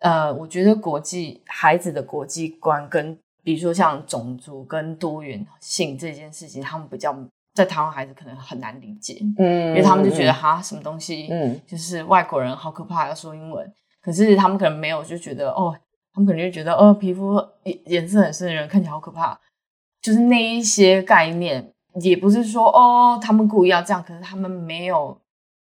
[0.00, 7.16] 呃，我觉得国际孩子的国际观跟比如说像种族跟多元性这件事情，他们比较。
[7.56, 13.72] 在台湾孩子可能很难理解，嗯，因为他们就觉得哈什么东西，嗯，就是外国人好可怕，要说英文。
[14.02, 15.74] 可是他们可能没有就觉得哦，
[16.12, 17.42] 他们可能就觉得哦，皮肤
[17.86, 19.40] 颜色很深的人看起来好可怕，
[20.00, 25.18] 就是那一些概念，也不是说哦他们故意要这样，可是他们没有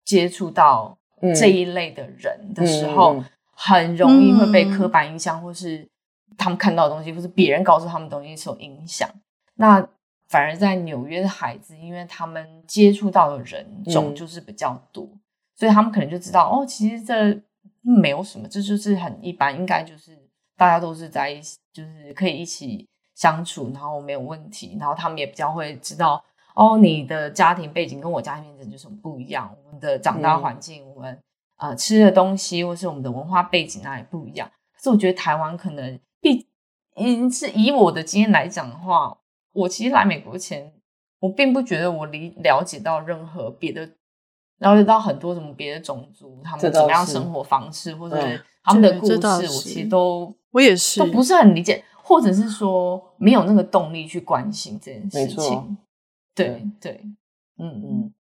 [0.04, 0.96] 接触到
[1.34, 5.88] 这一类的人的时候，嗯、很容易会被刻板印象，或是
[6.36, 9.08] 他们看到的东西，或是别人告诉他们的东西所影响。
[9.56, 9.84] 那
[10.28, 15.20] 反而在纽约的孩子，因为他们接触到的人种就是比较多，嗯、
[15.56, 17.40] 所以他们可能就知道哦，其实这
[17.80, 20.16] 没有什么，这就是很一般，应该就是
[20.54, 26.22] 大家都是在一起，就是可以一起相处，然后没有问题，然后他们也比较会知道
[26.54, 31.18] 哦，你的家庭背景跟我家庭背景就是不一样，我们的长大环境，嗯、我们
[31.56, 34.46] 呃吃的东西，或是我们的文化背景那里不一样。
[34.76, 36.46] 可是我觉得台湾可能毕，
[36.96, 39.16] 嗯，是以我的经验来讲的话。
[39.58, 40.72] 我其实来美国前，
[41.20, 43.88] 我并不觉得我理了解到任何别的，
[44.58, 48.16] 了解到很多什么别的种族他们怎么样生活方式，或者
[48.62, 55.76] 他们的故事，我其实都我也是都不是很理解，或者是说没有那个动力去关心这件事情。
[56.34, 57.00] 对对，
[57.58, 58.14] 嗯嗯。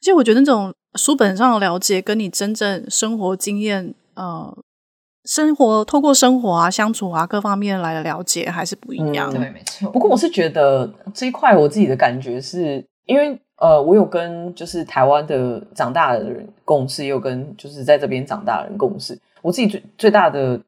[0.00, 4.56] 而且我觉得那种书本上的了解，跟你真正生活经验，呃。
[5.26, 9.28] 生活透过生活啊、相处啊各方面来的了解还是不一样。
[9.30, 9.90] 对，没错。
[9.90, 19.18] 不过我是觉得这一块我自己的感觉是，因为呃，我有跟就是台湾的长大的人共事，也有跟就是在这边长大的人共事。
[19.42, 20.60] 我自己最最大的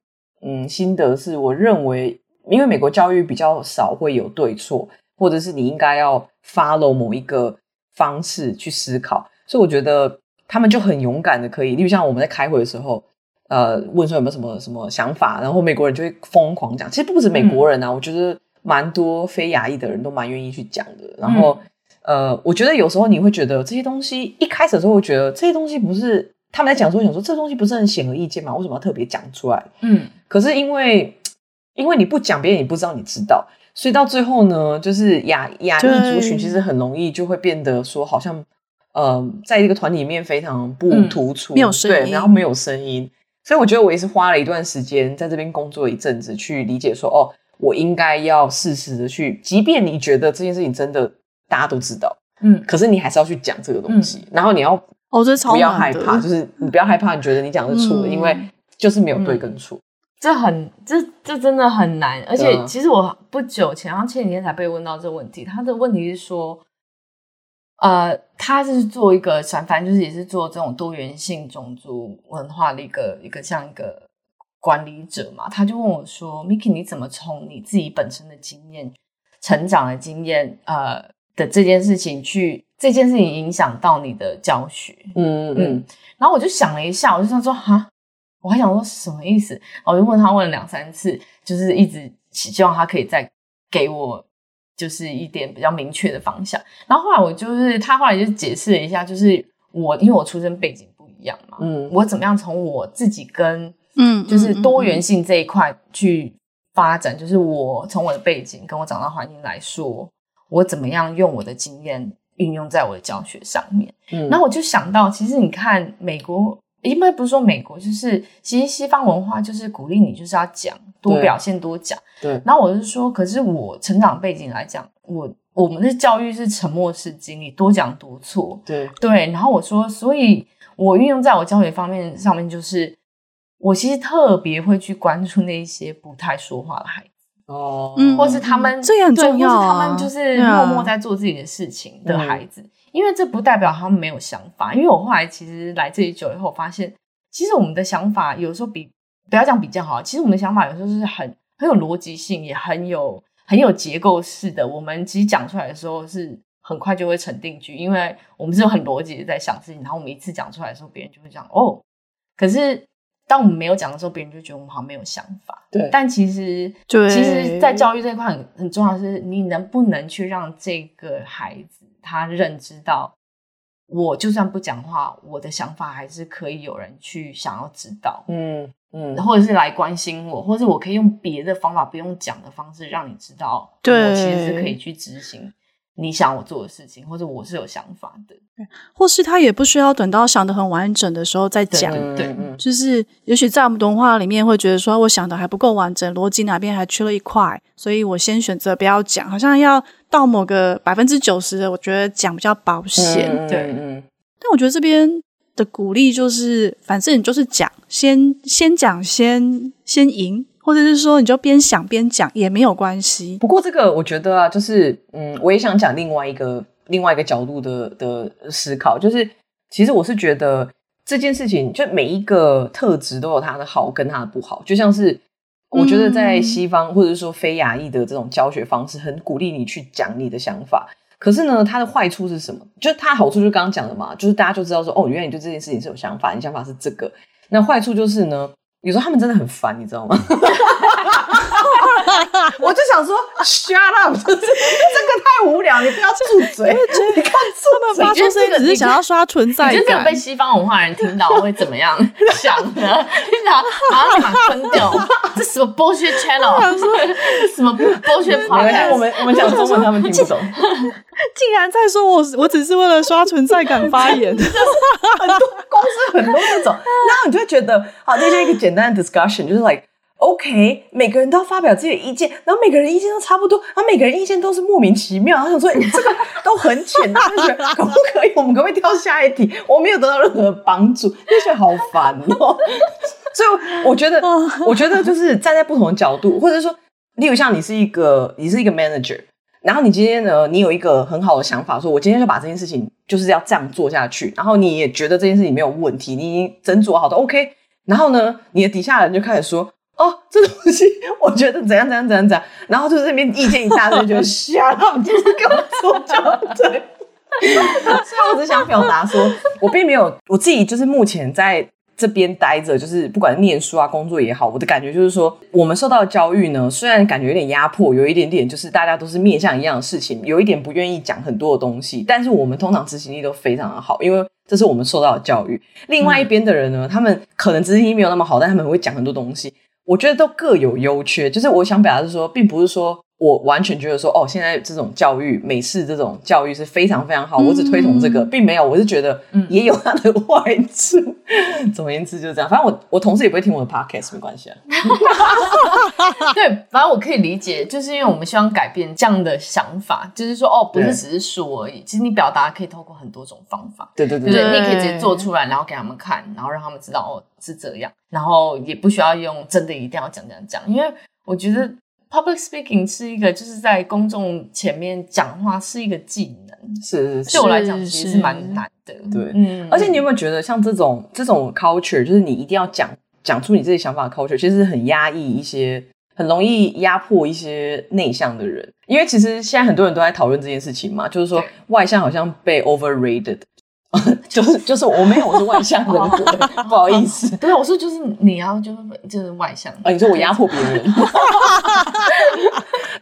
[0.42, 7.56] 嗯心得是，我认为因为美国教育比较少会有对错，或者是你应该要 follow 某一个
[7.94, 13.04] 方式去思考，所以我觉得他们就很勇敢的可以，例如像我们在开会的时候。
[13.48, 16.90] 呃，问说有没有什么什么想法，然后美国人就会疯狂讲。
[16.90, 21.04] 其实不止美国人啊，嗯、我觉得蛮多非亚裔的人都蛮愿意去讲的。
[21.18, 21.58] 然后，
[22.02, 28.54] 嗯、呃，我觉得有时候你会觉得这些东西一开始的时候会觉得这些东西不是他们在讲说想说这东西不是很显而易见吗？
[28.54, 29.64] 为什么要特别讲出来？
[29.80, 31.16] 嗯，可是因为
[31.74, 38.44] 因为你不讲，别人也不知道你知道，所以到最后呢，就是亚亚裔族群其实很容易就会变得说好像
[38.92, 43.10] 呃，在一个团体里面非常不突出，嗯、没有声音，对，然后没有声音。
[43.48, 51.10] 所以我觉得我也是花了一段时间在这边工作一阵子，去理解说，哦，我应该要适时的去，即便你觉得这件事情真的
[51.48, 54.74] 大家都知道，嗯，可是你还是要去讲这个东西，嗯、然后你要
[55.08, 58.36] 哦，这超不要害怕，就是你不要害怕，你觉得你讲的是错的，嗯、因为
[58.76, 59.80] 就是没有对跟错，
[60.20, 66.60] 这很这这真的很难，而且其实我不久前，然后前几天才被问到这个问题，他的问题是说。
[67.78, 74.02] 呃，他是做一个，反正就是也是做这种多元性种族文化的一个一个这样一个
[74.58, 75.48] 管理者嘛。
[75.48, 78.92] 他就问我说：“Miki，你怎么从你自己本身的经验、
[79.40, 81.00] 成长的经验，呃
[81.36, 85.84] 的这件事情去这件事情影响到你的教学？”嗯嗯，嗯。
[86.16, 87.88] 然后我就想了一下，我就想说：“哈，
[88.40, 93.30] 我还想说什么意思？”我就问他问了两三次，就是一直希望他可以再
[93.70, 94.24] 给我。
[94.78, 106.32] 就是一点比较明确的方向，然后后来我就是他后来就解释了一下，就是我因为我出生背景不一样嘛，嗯，我怎么样从我自己跟嗯，就是多元性这一块去
[106.72, 110.08] 发展，嗯嗯嗯、就是我从我的背景跟我长大环境来说，
[110.48, 116.56] 我怎么样用我的经验运用在我的教学上面，嗯，然后我就想到，其实你看美国。
[116.82, 121.98] 因为不是说美国，就是其实西方文化就是鼓励你就是要讲多表现多讲。
[122.20, 122.40] 对。
[122.44, 128.60] 然后我是说，可是我成长背景来讲，我我们的教育是沉默式经历，多讲多错。
[128.64, 129.30] 对对。
[129.32, 132.96] 然后我说，所以我运用在我教学方面上面，就是
[133.58, 137.08] 我其实特别会去关注那些不太说话的孩子
[137.46, 142.60] 哦，嗯，或是他们这也很重要啊，或是他们就是默默在做自己的事情的孩子。
[142.60, 146.92] 嗯因为这不代表他们没有想法，因为我后来其实来这里久以后，发现
[147.30, 148.90] 其实我们的想法有时候比
[149.30, 154.66] 不要讲比较好，其实我们的想法有时候是很很有逻辑性，也很有很有结构式的。
[154.66, 161.80] 我们其实讲出来的时候是很快就会成定局，因为我们是有很逻辑的在想事情，然后我们一次讲出来的时候，别人就会讲哦。
[162.36, 162.82] 可是
[163.26, 165.66] 当我们没有讲的时候，别人就觉得我们好像没有想法。
[165.70, 171.77] 对，但其实对其实，在教育这一块很很重要的是，你能不能去让这个孩子。
[172.08, 173.14] 他认知到，
[173.86, 185.52] 我就算不讲话，我的想法还是可以有人去想要知道，嗯嗯，或者是来关心我，或者我可以用别的方法，不用讲的方式，让你知道，对，我其实是可以去执行。
[186.00, 188.34] 你想我做的事情，或者我是有想法的，
[188.92, 191.92] 或是他也不需要等到想的很完整的时候再讲。
[192.14, 203.28] 对，对，就是也许在我们文化里面会觉得说，我想的还不够完整，逻辑哪边还缺了一块，所以我先选择不要讲，好像要到某个百分之九十的，我觉得讲比较保险。
[203.30, 204.02] 嗯、对，嗯。
[204.38, 205.10] 但我觉得这边
[205.56, 210.46] 的鼓励就是，反正你就是讲，先先讲，先先赢。
[210.68, 213.38] 或者是说，你就边想边讲也没有关系。
[213.40, 219.26] 不过这个我觉得啊，就是嗯，我也想讲另外一个另外一个角度的的思考，就是
[219.70, 220.68] 其实我是觉得
[221.06, 224.62] 这件事情，就每一个特质都有它的好跟它的不好。
[224.66, 225.18] 就像是
[225.70, 230.86] 我觉得在西方或者是说非亚裔的这种教学方式，很鼓励你去讲你的想法。
[231.18, 232.60] 可是呢，它的坏处是什么？
[232.78, 237.10] 就是它的好处就是刚刚讲的嘛，就是大家就知道说，哦，原来你对这件事情是有想法，你想法是这个。
[237.48, 238.50] 那坏处就是呢，
[238.82, 240.16] 有时候他们真的很烦，你知道吗？
[242.60, 246.70] 我就想说，shut up，就 是这个太无聊，你不要住嘴。
[247.16, 247.32] 你看，
[247.62, 249.74] 这么发出声音只是想要刷存在感。
[249.74, 251.96] 你觉得被西方文化人听到会怎么样
[252.34, 253.06] 想呢？
[253.30, 254.92] 听到马上立马关掉，
[255.36, 256.58] 这什么 bullshit channel？
[257.54, 258.90] 什么 bullshit podcast？
[258.90, 260.38] 我们我们讲中文，他们听不懂。
[261.34, 264.50] 竟然在说我我只是为了刷存在感发言，就是
[265.18, 265.38] 很多
[265.68, 269.82] 公司很多这种，然后你就会觉得，好，这就是一个简单的 discussion，就是 like。
[270.18, 275.36] OK，每个人都要发表自己的意见，然后每个人意见都差不多，然后每个人意见都是莫名其妙。
[275.36, 276.10] 然后想说，你、这个
[276.42, 278.32] 都很简单，就觉得可不可以？
[278.34, 279.48] 我们可不可以跳下一题？
[279.68, 282.56] 我没有得到任何帮助，就觉得好烦哦。
[283.32, 284.20] 所以我觉得，
[284.66, 286.74] 我觉得就是站在不同的角度，或者说，
[287.14, 289.20] 例如像你是一个，你是一个 manager，
[289.62, 297.52] 然后你今天呢，你有一个很好的想法，说我今天就把这件事情就是要这样做下去，然后你也觉得这件事情没有问题，你已经斟酌好的 OK，
[297.86, 299.72] 然后呢，你的底下人就开始说。
[299.98, 300.84] 哦，这东西
[301.20, 306.82] 我觉得怎样怎样怎样怎样，然后就是这边意见一大堆，就 瞎了，就是给我做就对。
[307.40, 309.30] 所以我只想表达说，
[309.60, 325.60] 我并没有我自己，就是目前在这边待着，就是不管念书啊、工作也好，我的感觉就是说，我们受到的教育呢，虽然感觉有点压迫，有一点点就是大家都是面向一样的事情，有一点不愿意讲很多的东西，但是我们通常执行力都非常的好，因为这是我们受到的教育。
[325.88, 329.52] 另外一边的人呢，嗯、他们可能执行力没有那么好，但他们会讲很多东西。
[329.88, 340.96] 我觉得都各有优缺，就是我想表达的是说，并不是说我完全觉得说，哦，现在这种教育，美式这种教育是非常非常好，我只推崇这个，并没有，我是觉得也有它的 坏处。
[341.60, 344.56] 嗯、总而言之就是这样，反正我我同事也不会听我的 podcast，没关系啊。
[346.32, 353.90] 对，反正我可以理解，就是因为我们希望改变这样的想法，就是说，哦，不是只是说而已，其实你表达可以透过很多种方法。
[353.96, 357.90] 对对对，对，对，你可以直接做出来，然后给他们看，然后让他们知道，哦，是这样。
[358.10, 360.88] 然后也不需要用真的一定要讲讲讲，因为
[361.24, 361.68] 我觉得
[362.10, 368.94] public speaking 是一个就是在公众前面讲话是一个技能，是，是，对我来讲其实是蛮难的。
[369.12, 372.90] 对，嗯，而且你有没有觉得像这种这种 culture，就是你一定要讲
[373.22, 375.82] 讲出你自己想法的 culture，其实是很压抑一些，
[376.14, 378.66] 很容易压迫一些内向的人。
[378.86, 383.38] 因为其实现在很多人都在讨论这件事情嘛，就是说外向好像被 overrated。
[384.28, 386.10] 就是就是我没有，我是外向的人，
[386.68, 387.34] 不好意思。
[387.38, 388.78] 对，我说就是你要就是
[389.08, 389.72] 就是外向。
[389.82, 390.84] 啊，你说我压迫别人，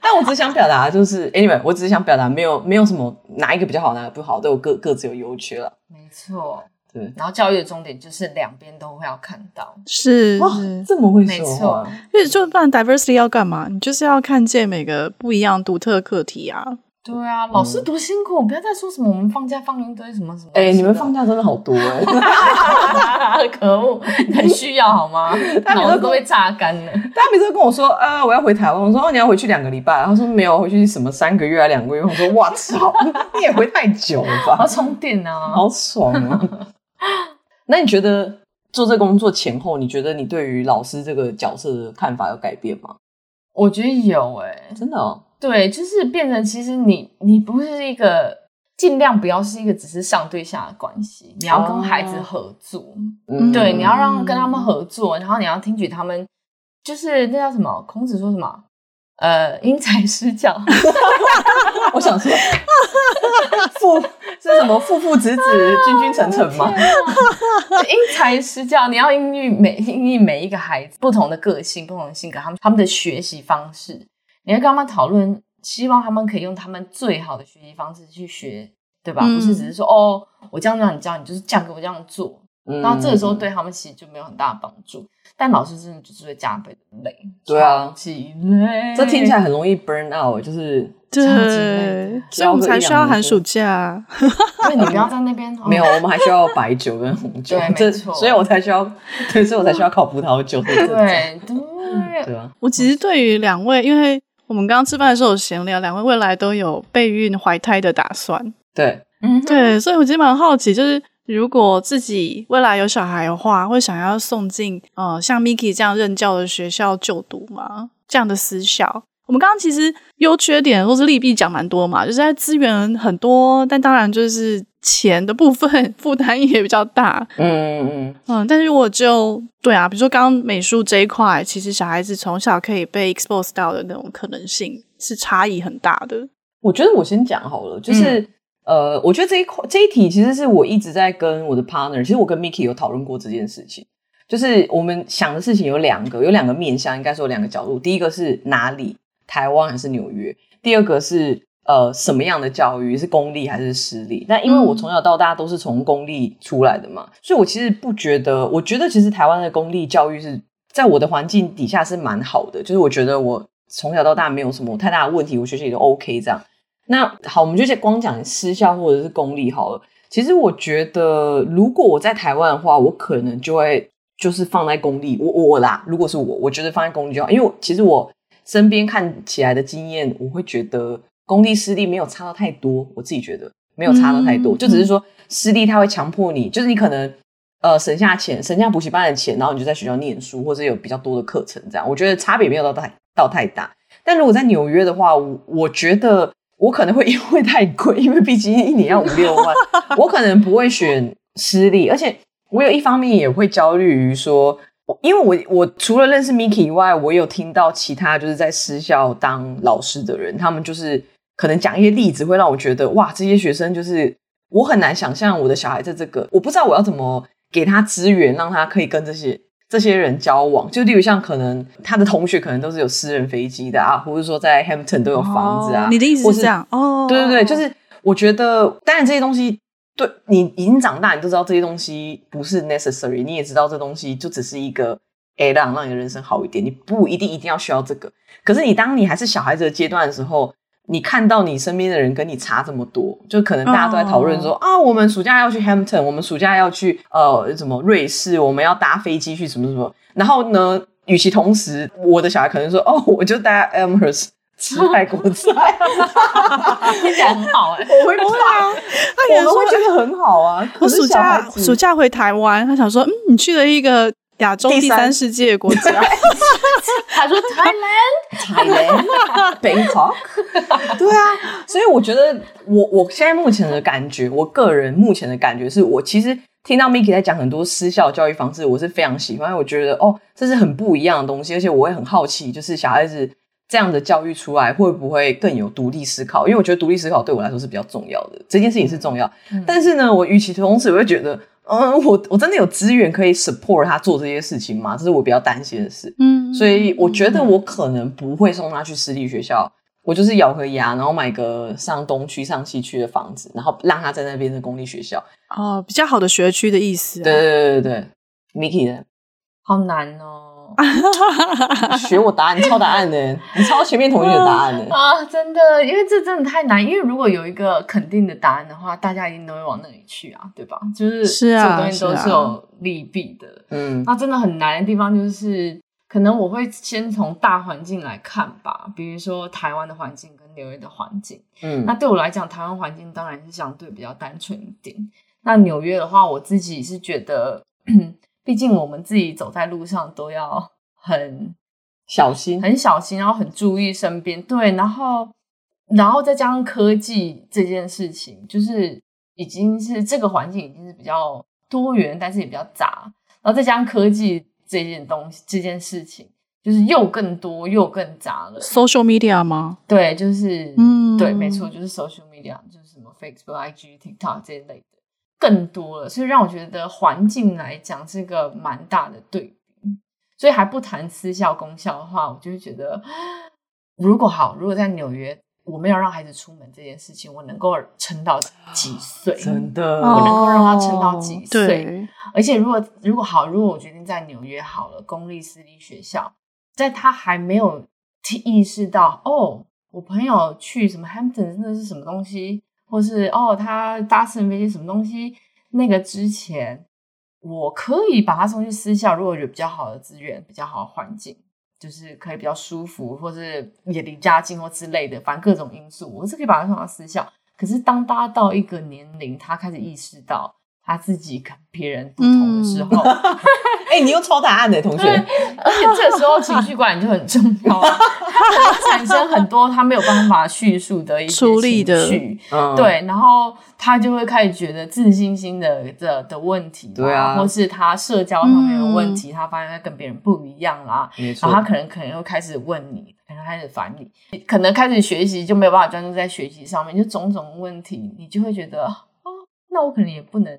[0.00, 5.72] 但我只想表达就是，anyway，我只是想表达，没有没有什么哪一个比较好，哪个不好，都有各各自有优缺了。
[5.88, 6.62] 没错，
[6.92, 7.12] 对。
[7.16, 10.48] 然后教育的重点就是两边都会要看到，是哇，
[10.86, 11.84] 这么会说，没错。
[12.14, 13.66] 因为就不然 diversity 要干嘛？
[13.68, 16.78] 你就是要看见每个不一样独特课题啊。
[17.06, 18.42] 对啊，老师多辛苦！
[18.42, 20.50] 嗯、不要再说什么我们放假放一堆什么什么。
[20.54, 23.46] 哎、欸，你们放假真的好多哎、欸！
[23.48, 24.00] 可恶，
[24.34, 25.30] 很需要好吗？
[25.64, 26.92] 他脑子都被榨干了。
[27.14, 28.82] 他每次都跟我说，呃，我要回台湾。
[28.82, 30.04] 我说，哦，你要回去两个礼拜。
[30.04, 32.02] 他说没有，回去什么三个月啊，两个月。
[32.02, 32.92] 我说，哇操，
[33.38, 34.56] 你也回太久了吧？
[34.56, 36.40] 好充电啊，好爽啊！
[37.66, 38.38] 那你觉得
[38.72, 42.96] 做这工作前后，你觉得你对于老师这个角色的看法有改变吗？
[43.54, 45.22] 我觉得有哎、欸，真的哦。
[45.48, 48.36] 对，就是变成其实你你不是一个
[48.76, 52.80] 尽量不要是一个只是上对下的关系，你要跟孩子合作，
[53.26, 56.26] 哦、对，你要让跟他们合作，然后你要听取他们，
[56.82, 57.82] 就是那叫什么？
[57.86, 58.64] 孔子说什么？
[59.18, 60.54] 呃，因材施教。
[61.94, 62.30] 我想说，
[63.80, 63.98] 父
[64.42, 64.78] 是什么？
[64.78, 66.70] 父父子子，君君臣臣吗？
[67.88, 74.06] 因材施教，你要因应每因应每一个孩子不同的个性、不同的性格，他们他们的学习方式。
[74.46, 78.70] 你要跟他们讨论，希望他们可以用他们最好的学习方式去学，
[79.02, 79.22] 对吧？
[79.24, 82.40] 嗯、不是只是说哦，我这样让你教，你就是这样给我这样做。
[82.68, 85.06] 嗯、然后这个时候对他们其实就没有很大的帮助。
[85.36, 88.94] 但老师真的就是会加倍的累，对啊，超级累。
[88.96, 94.04] 这听起来很容易 burn out，就是对，所以我们才需要寒暑假。
[94.66, 95.56] 对，你不要在那边。
[95.66, 98.14] 没有，我们还需要白酒跟红酒，对，没错。
[98.14, 98.90] 所以我才需要，
[99.32, 100.60] 对，所以我才需要烤葡萄酒。
[100.62, 101.40] 对对对，
[102.24, 102.50] 对啊。
[102.58, 108.54] 我其实对于两位，因为我们刚刚吃饭的时候有闲聊，两位未来都有备孕怀胎的打算。
[108.74, 117.90] 对，嗯，对，所以我其实蛮好奇，就是如果自己未来有小孩的话，会想要送进呃像 Miki 这样任教的学校就读吗？
[118.06, 125.68] 这样的私校，我们刚刚其实优缺点或是利弊讲蛮多嘛，就是在资源很多，但当然就是钱的部分
[125.98, 127.26] 负担也比较大。
[127.36, 136.28] 嗯嗯嗯嗯，但是如果就对啊，比如说刚刚美术这一块，其实小孩子从小可以被 expose 到的那种可能性是差异很大的。
[136.60, 138.20] 我觉得我先讲好了，就是、
[138.64, 143.84] 嗯、呃，我觉得这一块这一题其实是我一直在跟我的 partner，其实我跟 Mickey 有讨论过这件事情。
[144.28, 147.78] 就是我们想的事情有两个，有两个面向，应该说有两个角度。
[147.78, 148.96] 第一个是哪里，
[149.26, 150.34] 台湾还是纽约？
[150.62, 154.24] 第二个是呃什么样的教育，是公立还是私立？
[154.28, 160.40] 那因为我从小到大都是从公立出来的嘛，所以我其实不觉得，我觉得其实台湾的公立教育是
[160.72, 162.62] 在我的环境底下是蛮好的。
[162.62, 166.40] 就是我觉得我从小到大没有什么太大的问题，我学习也都 OK 这样。
[166.88, 169.80] 那好，我们就先光讲私校或者是公立好了。
[170.08, 173.90] 其实我觉得，如果我在台湾的话，我可能就会。
[174.18, 178.10] 就是放在公立，我我啦，如果是我，我觉得放在公立就好，因为其实我
[178.46, 187.12] 身边看起来的经验，我会觉得公立私立没有差到太多，我自己觉得没有差到太多，嗯、就只是说私立他会强迫你，就是你可能
[187.62, 193.70] 呃省下钱，省下补习班的钱，然后你就在学校念书，或者有比较多的课程这样，我觉得差别没有到太到太大。
[194.04, 199.54] 但如果在纽约的话，我我觉得我可能会因为太贵， 因为毕竟一年要五六万，
[199.98, 202.16] 我可能不会选私立，而且。
[202.48, 204.56] 我有一方面也会焦虑于说，
[205.02, 211.02] 因为我我除了认识 Miki 以外，我有听到其他就是在私校当老师的人，他们就是
[211.36, 214.16] 可能讲一些例子，会让我觉得哇，这些学生就是
[214.50, 220.70] 我很难想象我的小孩在这个，我不知道我要怎么给他资源，让他可以跟这些这些人交往。
[220.70, 225.86] 就例如像可能他的同学可能都是有私人飞机的啊，或者说在 Hampton 都有房子啊。
[225.86, 226.66] 哦、你的意思是这样？
[226.70, 227.72] 哦，对对对，就是
[228.02, 229.58] 我觉得，当然这些东西。
[229.96, 234.98] 对，你已经长大，你都知道这些东西不是 necessary，你也知道这东西就只是一个
[235.38, 236.62] add on，让你的人生好一点。
[236.62, 238.12] 你不一定一定要需要这个。
[238.44, 240.54] 可是你当你还是小孩子的阶段的时候，
[240.88, 244.62] 你看到你身边的人跟你差这么多，就可能大家都在讨论说、oh.
[244.62, 249.92] 啊，我们暑假要去 Hampton，我们暑假要去呃什么瑞士，我们要搭飞机去什么什么。
[250.12, 254.28] 然后呢，与其同时，我的小孩可能说哦，我就搭 Amherst。
[254.58, 255.52] 吃泰国菜，
[257.02, 258.02] 听起来很好哎、欸！
[258.04, 258.72] 我会啊，
[259.14, 260.66] 他也会觉得很好啊。
[260.80, 265.92] 我暑假暑假回台湾，他想说，嗯，你去了一个亚洲第三世界的国家。
[267.10, 270.14] 他说 Thailand，Thailand，Bangkok。
[270.98, 271.20] 对啊，
[271.66, 272.34] 所以我觉得
[272.66, 283.30] 我我现在目前的感觉，我个人目前的感觉是我其实听到 Miki 在讲很多私校教育方式，我是非常喜欢，我觉得哦，这是很不一样的东西，而且我会很好奇，就是小孩子。
[283.68, 286.46] 这样的教育出来会不会更有独立思考？
[286.46, 289.30] 因为我觉得独立思考对我来说是比较重要的，这件事情是重要。
[289.50, 291.38] 嗯、但是呢，我与其同时，我会觉得，
[291.68, 294.96] 嗯，我我真的有资源可以 support 他做这些事情吗？
[294.96, 296.14] 这是我比较担心的事。
[296.20, 299.68] 嗯，所以我觉得我可能不会送他去私立学校，
[300.04, 305.22] 我就是咬个牙，然后买个上东区、上西区的房子，然后让他在那边的公立学校。
[305.56, 307.24] 哦，比较好的学区的意思、啊。
[307.24, 308.04] 对对对对对
[308.54, 309.04] ，Miki 的，
[309.62, 310.45] 好难哦。
[311.98, 313.16] 学我答案，你抄答案呢？
[313.56, 314.94] 你抄前面同学的答案呢？
[314.94, 316.84] 啊，真的，因为这真的太难。
[316.84, 320.80] 因为如果有一个肯定的答案的话，大家一定都会往那里去啊，对吧？
[320.96, 323.46] 就是是啊，这东西都是有利弊的。
[323.70, 331.40] 嗯，那真的很难的地方就是，可能我会先从大环境来看吧，比如说台湾的环境跟纽约的环境。
[331.62, 334.96] 嗯，那对我来讲，台湾环境当然是相对比较单纯一点。
[335.42, 337.62] 那纽约的话，我自己是觉得。
[338.46, 341.52] 毕竟我们自己走在路上都要很
[342.06, 344.40] 小心，很小心，然后很注意身边。
[344.40, 345.28] 对，然后，
[345.88, 349.02] 然后再加上科技这件事情，就是
[349.34, 353.12] 已经是这个环境已经是比较多元，但是也比较杂。
[353.42, 356.30] 然后再加上科技这件东西，这件事情
[356.62, 358.60] 就是又更多又更杂了。
[358.60, 359.78] Social media 吗？
[359.88, 364.95] 对，就是，嗯，对，没错，就是 Social media，就是什么 Facebook、IG、TikTok 这一类的。
[365.38, 369.56] 更多了，所以让我觉得环境来讲是个蛮大的对比。
[370.38, 373.02] 所以还不谈私校公校的话，我就会觉得，
[373.96, 378.38] 如果好，如果在纽约，我没有让孩子出门这件事情，我能够撑到
[378.74, 379.34] 几岁？
[379.34, 382.06] 真的，我能够让他撑到几岁？
[382.34, 386.34] 而且如果如果好，如果我决定在纽约好了，公立私立学校，
[386.74, 387.86] 在他还没有
[388.44, 392.62] 意识到哦，我朋友去什么 Hampton 那是什么东西？
[392.88, 395.36] 或是哦，他搭乘飞机什么东西？
[395.70, 396.86] 那个之前
[397.40, 401.36] 我可以把他送去私校，如果有比较好的资源、比较好的环境，
[401.78, 407.30] 就是可以比较舒服，或是也离家近或之类的，反正各种因素，我是可以把他送到私校。
[407.56, 410.54] 可是当他到一个年龄，他开始意识到
[410.86, 413.02] 他自己跟别人不同的时候，
[413.90, 438.92] 哎、嗯欸，你又抄答案的同学，而且这时候情绪管理就很重要，他产生很多他没有办法叙述的一些情绪，嗯、对，然后他就会开始觉得自信心的的的问题，对啊，或是他社交上面的问题，嗯、他发现他跟别人不一样啦，没错，然后他可能可能又开始问你，可能开始烦你，可能开始学习就没有办法专注在学习上面，就种种问题，你就会觉得啊、
[439.24, 439.30] 哦，
[439.70, 440.56] 那我可能也不能。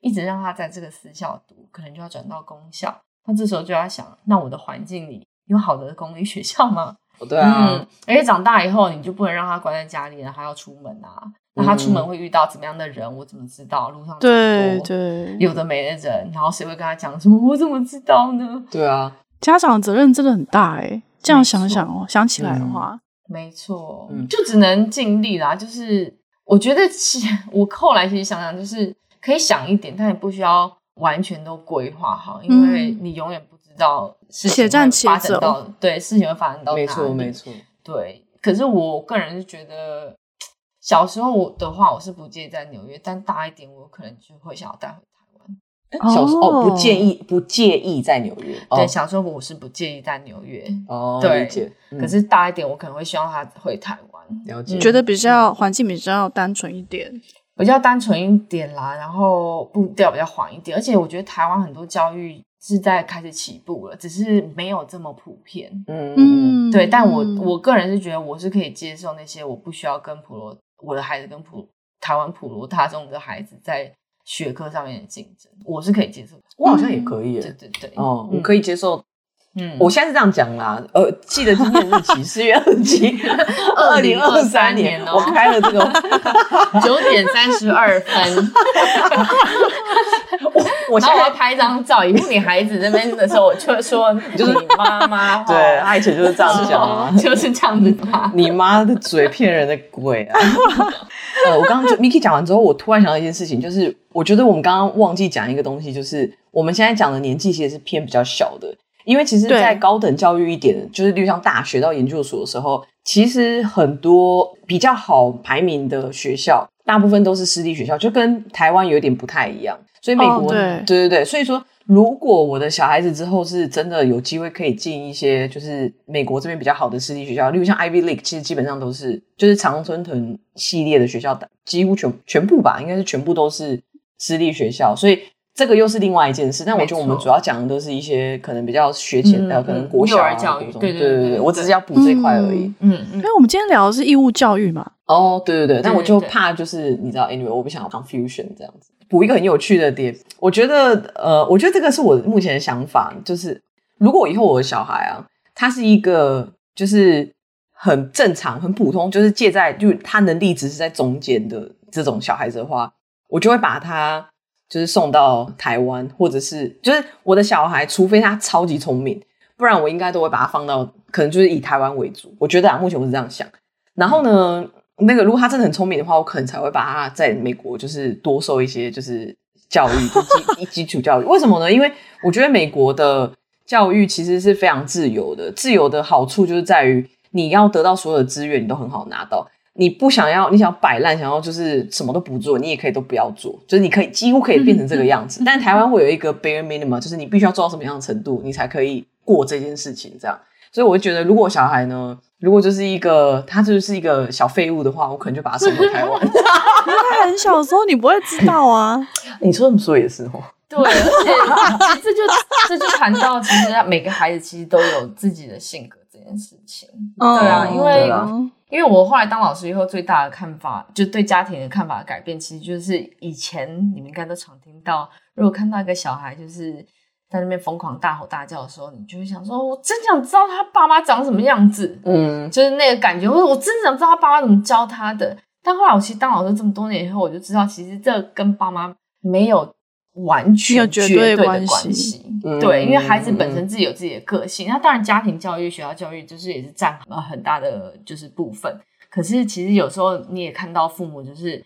[0.00, 2.96] 一直让他在这个私校读，可能就要转到公校。
[3.26, 6.96] 那这时候就要想，那我的环境里有好的公立学校吗？
[7.28, 11.20] 对啊，嗯，而且长大以后，你就不能让他关在家里了，他要出门啊。
[11.54, 13.04] 那他出门会遇到怎么样的人？
[13.04, 13.90] 嗯、我怎么知道？
[13.90, 17.36] 路上对对，有的没的人，然后谁会跟他讲什么？
[17.48, 18.64] 我怎么知道呢？
[18.70, 21.02] 对啊，家长责任真的很大哎、欸。
[21.20, 22.96] 这样想想哦，想起来的话，
[23.28, 25.56] 没错，嗯、就只能尽力啦。
[25.56, 28.96] 就是我觉得，其实我后来其实想想，就是。
[29.28, 36.86] 可以想一点，但也不需要完全都规划好，因为你永远不知道事情会发展到，对，事情会发展到哪里。
[36.86, 37.52] 没错，没错。
[37.84, 40.16] 对，可是我个人是觉得，
[40.80, 46.14] 小时候我的话，我是不介意在纽约，但大一点，我可能就会想要带回台湾。
[46.14, 48.56] 小时候哦，不介意，不介意在纽约。
[48.70, 50.66] 对，小时候我是不介意在纽约。
[50.88, 51.70] 哦，对，理解。
[52.00, 54.24] 可是大一点，我可能会希望他回台湾。
[54.46, 54.78] 了解。
[54.78, 57.20] 觉得比较环境比较单纯一点。
[57.58, 65.70] 比较单纯一点啦，然后步调比较缓一点，而且我觉得台湾很多教育是在开始起步了，只是没有这么普遍。
[65.88, 71.68] 嗯嗯，对，但我我个人是觉得我是可以接受那些我不需要跟普罗我的孩子跟普
[72.00, 73.92] 台湾普罗大众的孩子在
[74.24, 76.42] 学科上面的竞争，我是可以接受的。
[76.56, 79.04] 我好像也可以，对对对，哦，我可以接受。
[79.60, 83.18] 嗯，我现在是这样讲啦，呃，记得今天日期四月二七，
[83.76, 85.80] 二零二三年，我开了这个
[86.84, 88.50] 九点三十二分。
[90.54, 98.06] 我我现在要拍一张照，以后你孩子那边的时候，我就说就是你妈妈，对，他以前就是这样讲，就是这样子的。
[98.34, 100.38] 你妈的嘴骗人的鬼啊！
[101.46, 108.72] 呃，我刚刚就 Miki 讲完之后，我突然想到一件事情，就是我觉得我们刚刚忘记讲一个东西，就是我们现在讲的年纪其实是偏比较小的。
[109.08, 119.74] 因为其实，在高等教育一点，就是例如像大学到研究所的时候，其实很多比较好排名的学校，大部分都是私立学校，就跟台湾有点不太一样。
[120.02, 133.82] 所以美国，哦、对，对对对，所以说，如果我的小孩子之后是真的有机会可以进一些，就是美国这边比较好的私立学校，例如像 Ivy League，其实基本上都是就是常春藤系列的学校，几乎全全部吧，应该是全部都是
[134.18, 135.18] 私立学校，所以。
[135.58, 142.72] 这个又是另外一件事，但我觉得我们主要讲的都是一些可能比较学前的，可能国小教育，对对对对，我只是要补这块而已。
[142.78, 144.88] 嗯嗯，因为我们今天聊的是义务教育嘛。
[145.06, 148.92] 哦，对对对，但我就怕就是你知道，anyway，我不想要 confusion 这样子。
[149.08, 153.60] 补一个很有趣的点，我觉得呃，我觉得这个是我目前的想法，就是
[153.98, 157.28] 如果以后我的小孩啊，他是一个就是
[157.72, 162.92] 很正常、很普通，就是介在就他能力只是在中间的这种小孩子的话，
[163.28, 164.24] 我就会把他。
[164.68, 169.20] 就是送到台湾，或者是就是我的小孩，除非他超级聪明，
[169.56, 172.34] 不然我应该都会把他放到可能就是以台湾为主。
[172.38, 173.48] 我觉得啊，目前我是这样想。
[173.94, 174.64] 然后呢，
[174.98, 179.34] 那个如果他真的很聪明的话，我可能才会把他在美国就是多受一些就是
[179.68, 180.22] 教育，就
[180.56, 181.24] 基 基础教育。
[181.24, 181.72] 为什么呢？
[181.72, 181.90] 因为
[182.22, 183.32] 我觉得美国的
[183.64, 189.48] 教育其实是非常自由的，自由的好处就是在于你要得到所有的资源，你都很好拿到。
[189.78, 195.40] 你不想要，你想要摆烂，想要就是什么都不做，你也可以都不要做，就是你可以几乎可以变成这个样子。
[195.46, 200.18] 但台湾会有一个 bare minimum，就是你必须要做到什么样的程度，你才可以过这件事情。
[200.20, 200.36] 这样，
[200.72, 206.20] 所以我就觉得，如果小孩呢，如果就是一个他就是一个小废物的话，我可能就把他送回台湾。
[206.28, 209.00] 他很小的时候，你不会知道啊。
[209.40, 210.42] 你说这么说也是哦。
[210.68, 212.22] 对，而且这就
[212.68, 216.88] 这就谈到，其实每个孩子其实都有自己的性格这件事情。
[217.18, 218.12] 哦、对啊，因为。
[218.70, 226.74] 因为我后来当老师以后，最大的看法就对家庭的看法的改变，其实就是以前你们应该都常听到，如果看到一个小孩就是
[227.30, 235.36] 在那边疯狂大吼大叫的时候，你就会想说：“我真想知道他爸妈长什么样子。”嗯，就是那个感觉，或者我真想知道他爸妈怎么教他的。
[235.62, 239.74] 但后来我其实当老师这么多年以后，我就知道，其实这跟爸妈没有。
[240.24, 248.78] 完全绝对的关系，嗯、对，因为孩子本身自己有自己的个性，嗯、那当然家庭教育、学校教育就是也是占了很大的就是部分。
[249.10, 251.64] 可是其实有时候你也看到父母就是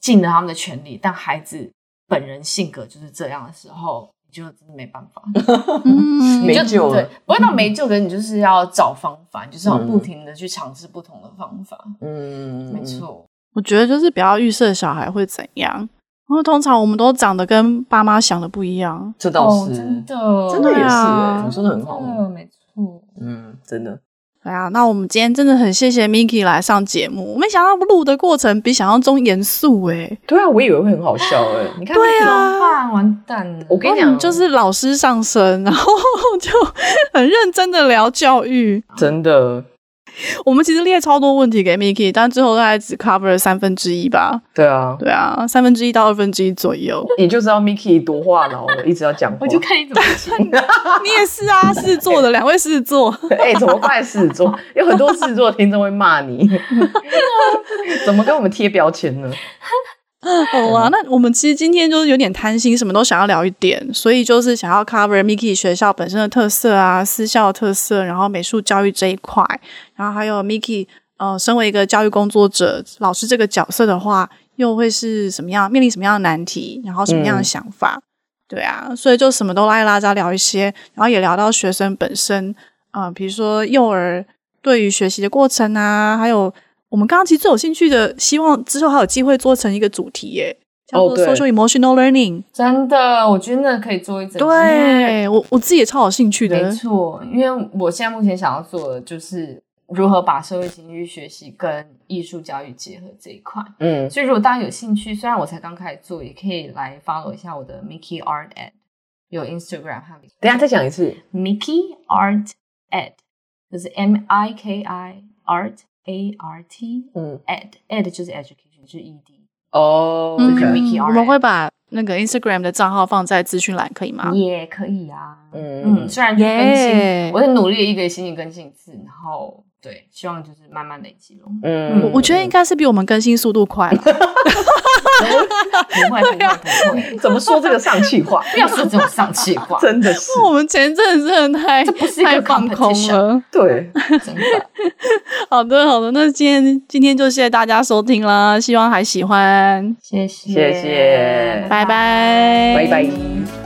[0.00, 1.70] 尽了他们的全力，但孩子
[2.06, 5.22] 本人性格就是这样的时候，你就真的没办法，
[5.84, 7.02] 嗯、没救了。
[7.02, 11.78] 对，不会到没救的，你就是要找方法，就是要不停的去尝试不同的方法。
[12.00, 13.24] 嗯，没错。
[13.54, 15.88] 我觉得就是不要预设小孩会怎样。
[16.30, 22.00] 因为通常我们都长得跟爸妈想的不一样，这倒是、哦、真的，真的也是、欸，啊、你说的很好，
[22.32, 23.98] 没错，嗯，真的。
[24.42, 27.32] 对啊，那我们今天真的很谢谢 Miki 来上节目。
[27.32, 30.18] 我没想到录的过程比想象中严肃诶。
[30.26, 31.66] 对啊，我以为会很好笑诶。
[31.80, 33.64] 你看，对啊，完蛋了！
[33.70, 35.90] 我跟你讲，就是老师上身，然后
[36.40, 36.50] 就
[37.14, 39.64] 很认真的聊教育，真的。
[40.44, 44.40] 我们其实列超多问题给 Miki，但最后大概只 cover 了三分之一吧。
[44.54, 47.04] 对啊，对啊，三分之一到二分之一左右。
[47.18, 49.38] 你就知道 Miki 多话痨了，一直要讲话。
[49.40, 50.38] 我就看你怎么讲。
[51.02, 53.10] 你也是啊，狮子座的两位狮子座。
[53.30, 54.54] 哎、欸，怎么怪狮子座？
[54.74, 56.48] 有很多狮子座的听众会骂你。
[58.04, 59.30] 怎么跟我们贴标签呢？
[60.50, 69.44] 好啊，那我们其实今天就是有点贪心，什么都想要聊一点，所以就是想要 cover Miki 学校本身的特色啊，私校的特色，然后美术教育这一块，
[69.94, 70.86] 然后还有 Miki
[71.18, 77.96] 呃，身为一个教育工作者、老师这个角色的话，又会是什么样，面临什么样的难题，然后什么样的想法？
[77.96, 78.02] 嗯、
[78.48, 82.54] 对啊，所以就什么都拉一拉杂聊一些，然后也聊到学生本身，
[82.90, 84.24] 啊、呃，比如说幼儿
[84.62, 86.52] 对于学习的过程啊，还有。
[86.94, 92.44] 我们刚刚其实最有兴趣的，希望之后还有机会做成一个主题耶，叫做 social emotional learning。
[92.52, 94.38] 真的，我觉得那可以做一整。
[94.38, 96.56] 对，我我自己也超有兴趣的。
[96.56, 103.60] 没错，因为我现在目前想要做的就是如何把社会情绪学习跟艺术教育结合这一块。
[103.80, 108.70] 嗯，所以如果大家有兴趣，虽然我才刚开始做，也可以来 follow 一下我的 Mickey Art Ed，
[109.30, 110.14] 有 Instagram 和。
[110.38, 112.52] 等下再讲一次，Mickey Art
[112.92, 113.14] Ed，
[113.72, 115.78] 就是 M I K I Art。
[116.06, 119.40] A R T，嗯，ed，ed 就是 education，就是 E D。
[119.70, 120.54] 哦，嗯，
[121.00, 124.30] 我们会把那个 Instagram 的账号放在资讯栏，可以吗？
[124.32, 126.04] 也可以啊，嗯。
[126.04, 131.50] 嗯，虽然就更新，我很努力一个星期更新一次，然后对，希望就是慢慢累积咯。
[131.62, 133.98] 嗯，我我觉得应该是比我们更新速度快了。
[133.98, 134.16] 不会
[136.08, 138.42] 不会不会， 怎么说这个丧气话？
[138.52, 140.40] 不要说这种丧气话，真的是。
[140.42, 143.42] 我们前阵子真的太，这不是一个放空了。
[143.52, 143.90] 对，
[144.24, 144.42] 真的。
[145.50, 149.94] 好的好的，那今天今天就谢谢大家收听啦，希望还喜欢。
[150.02, 153.63] 谢谢谢谢，拜拜，拜拜。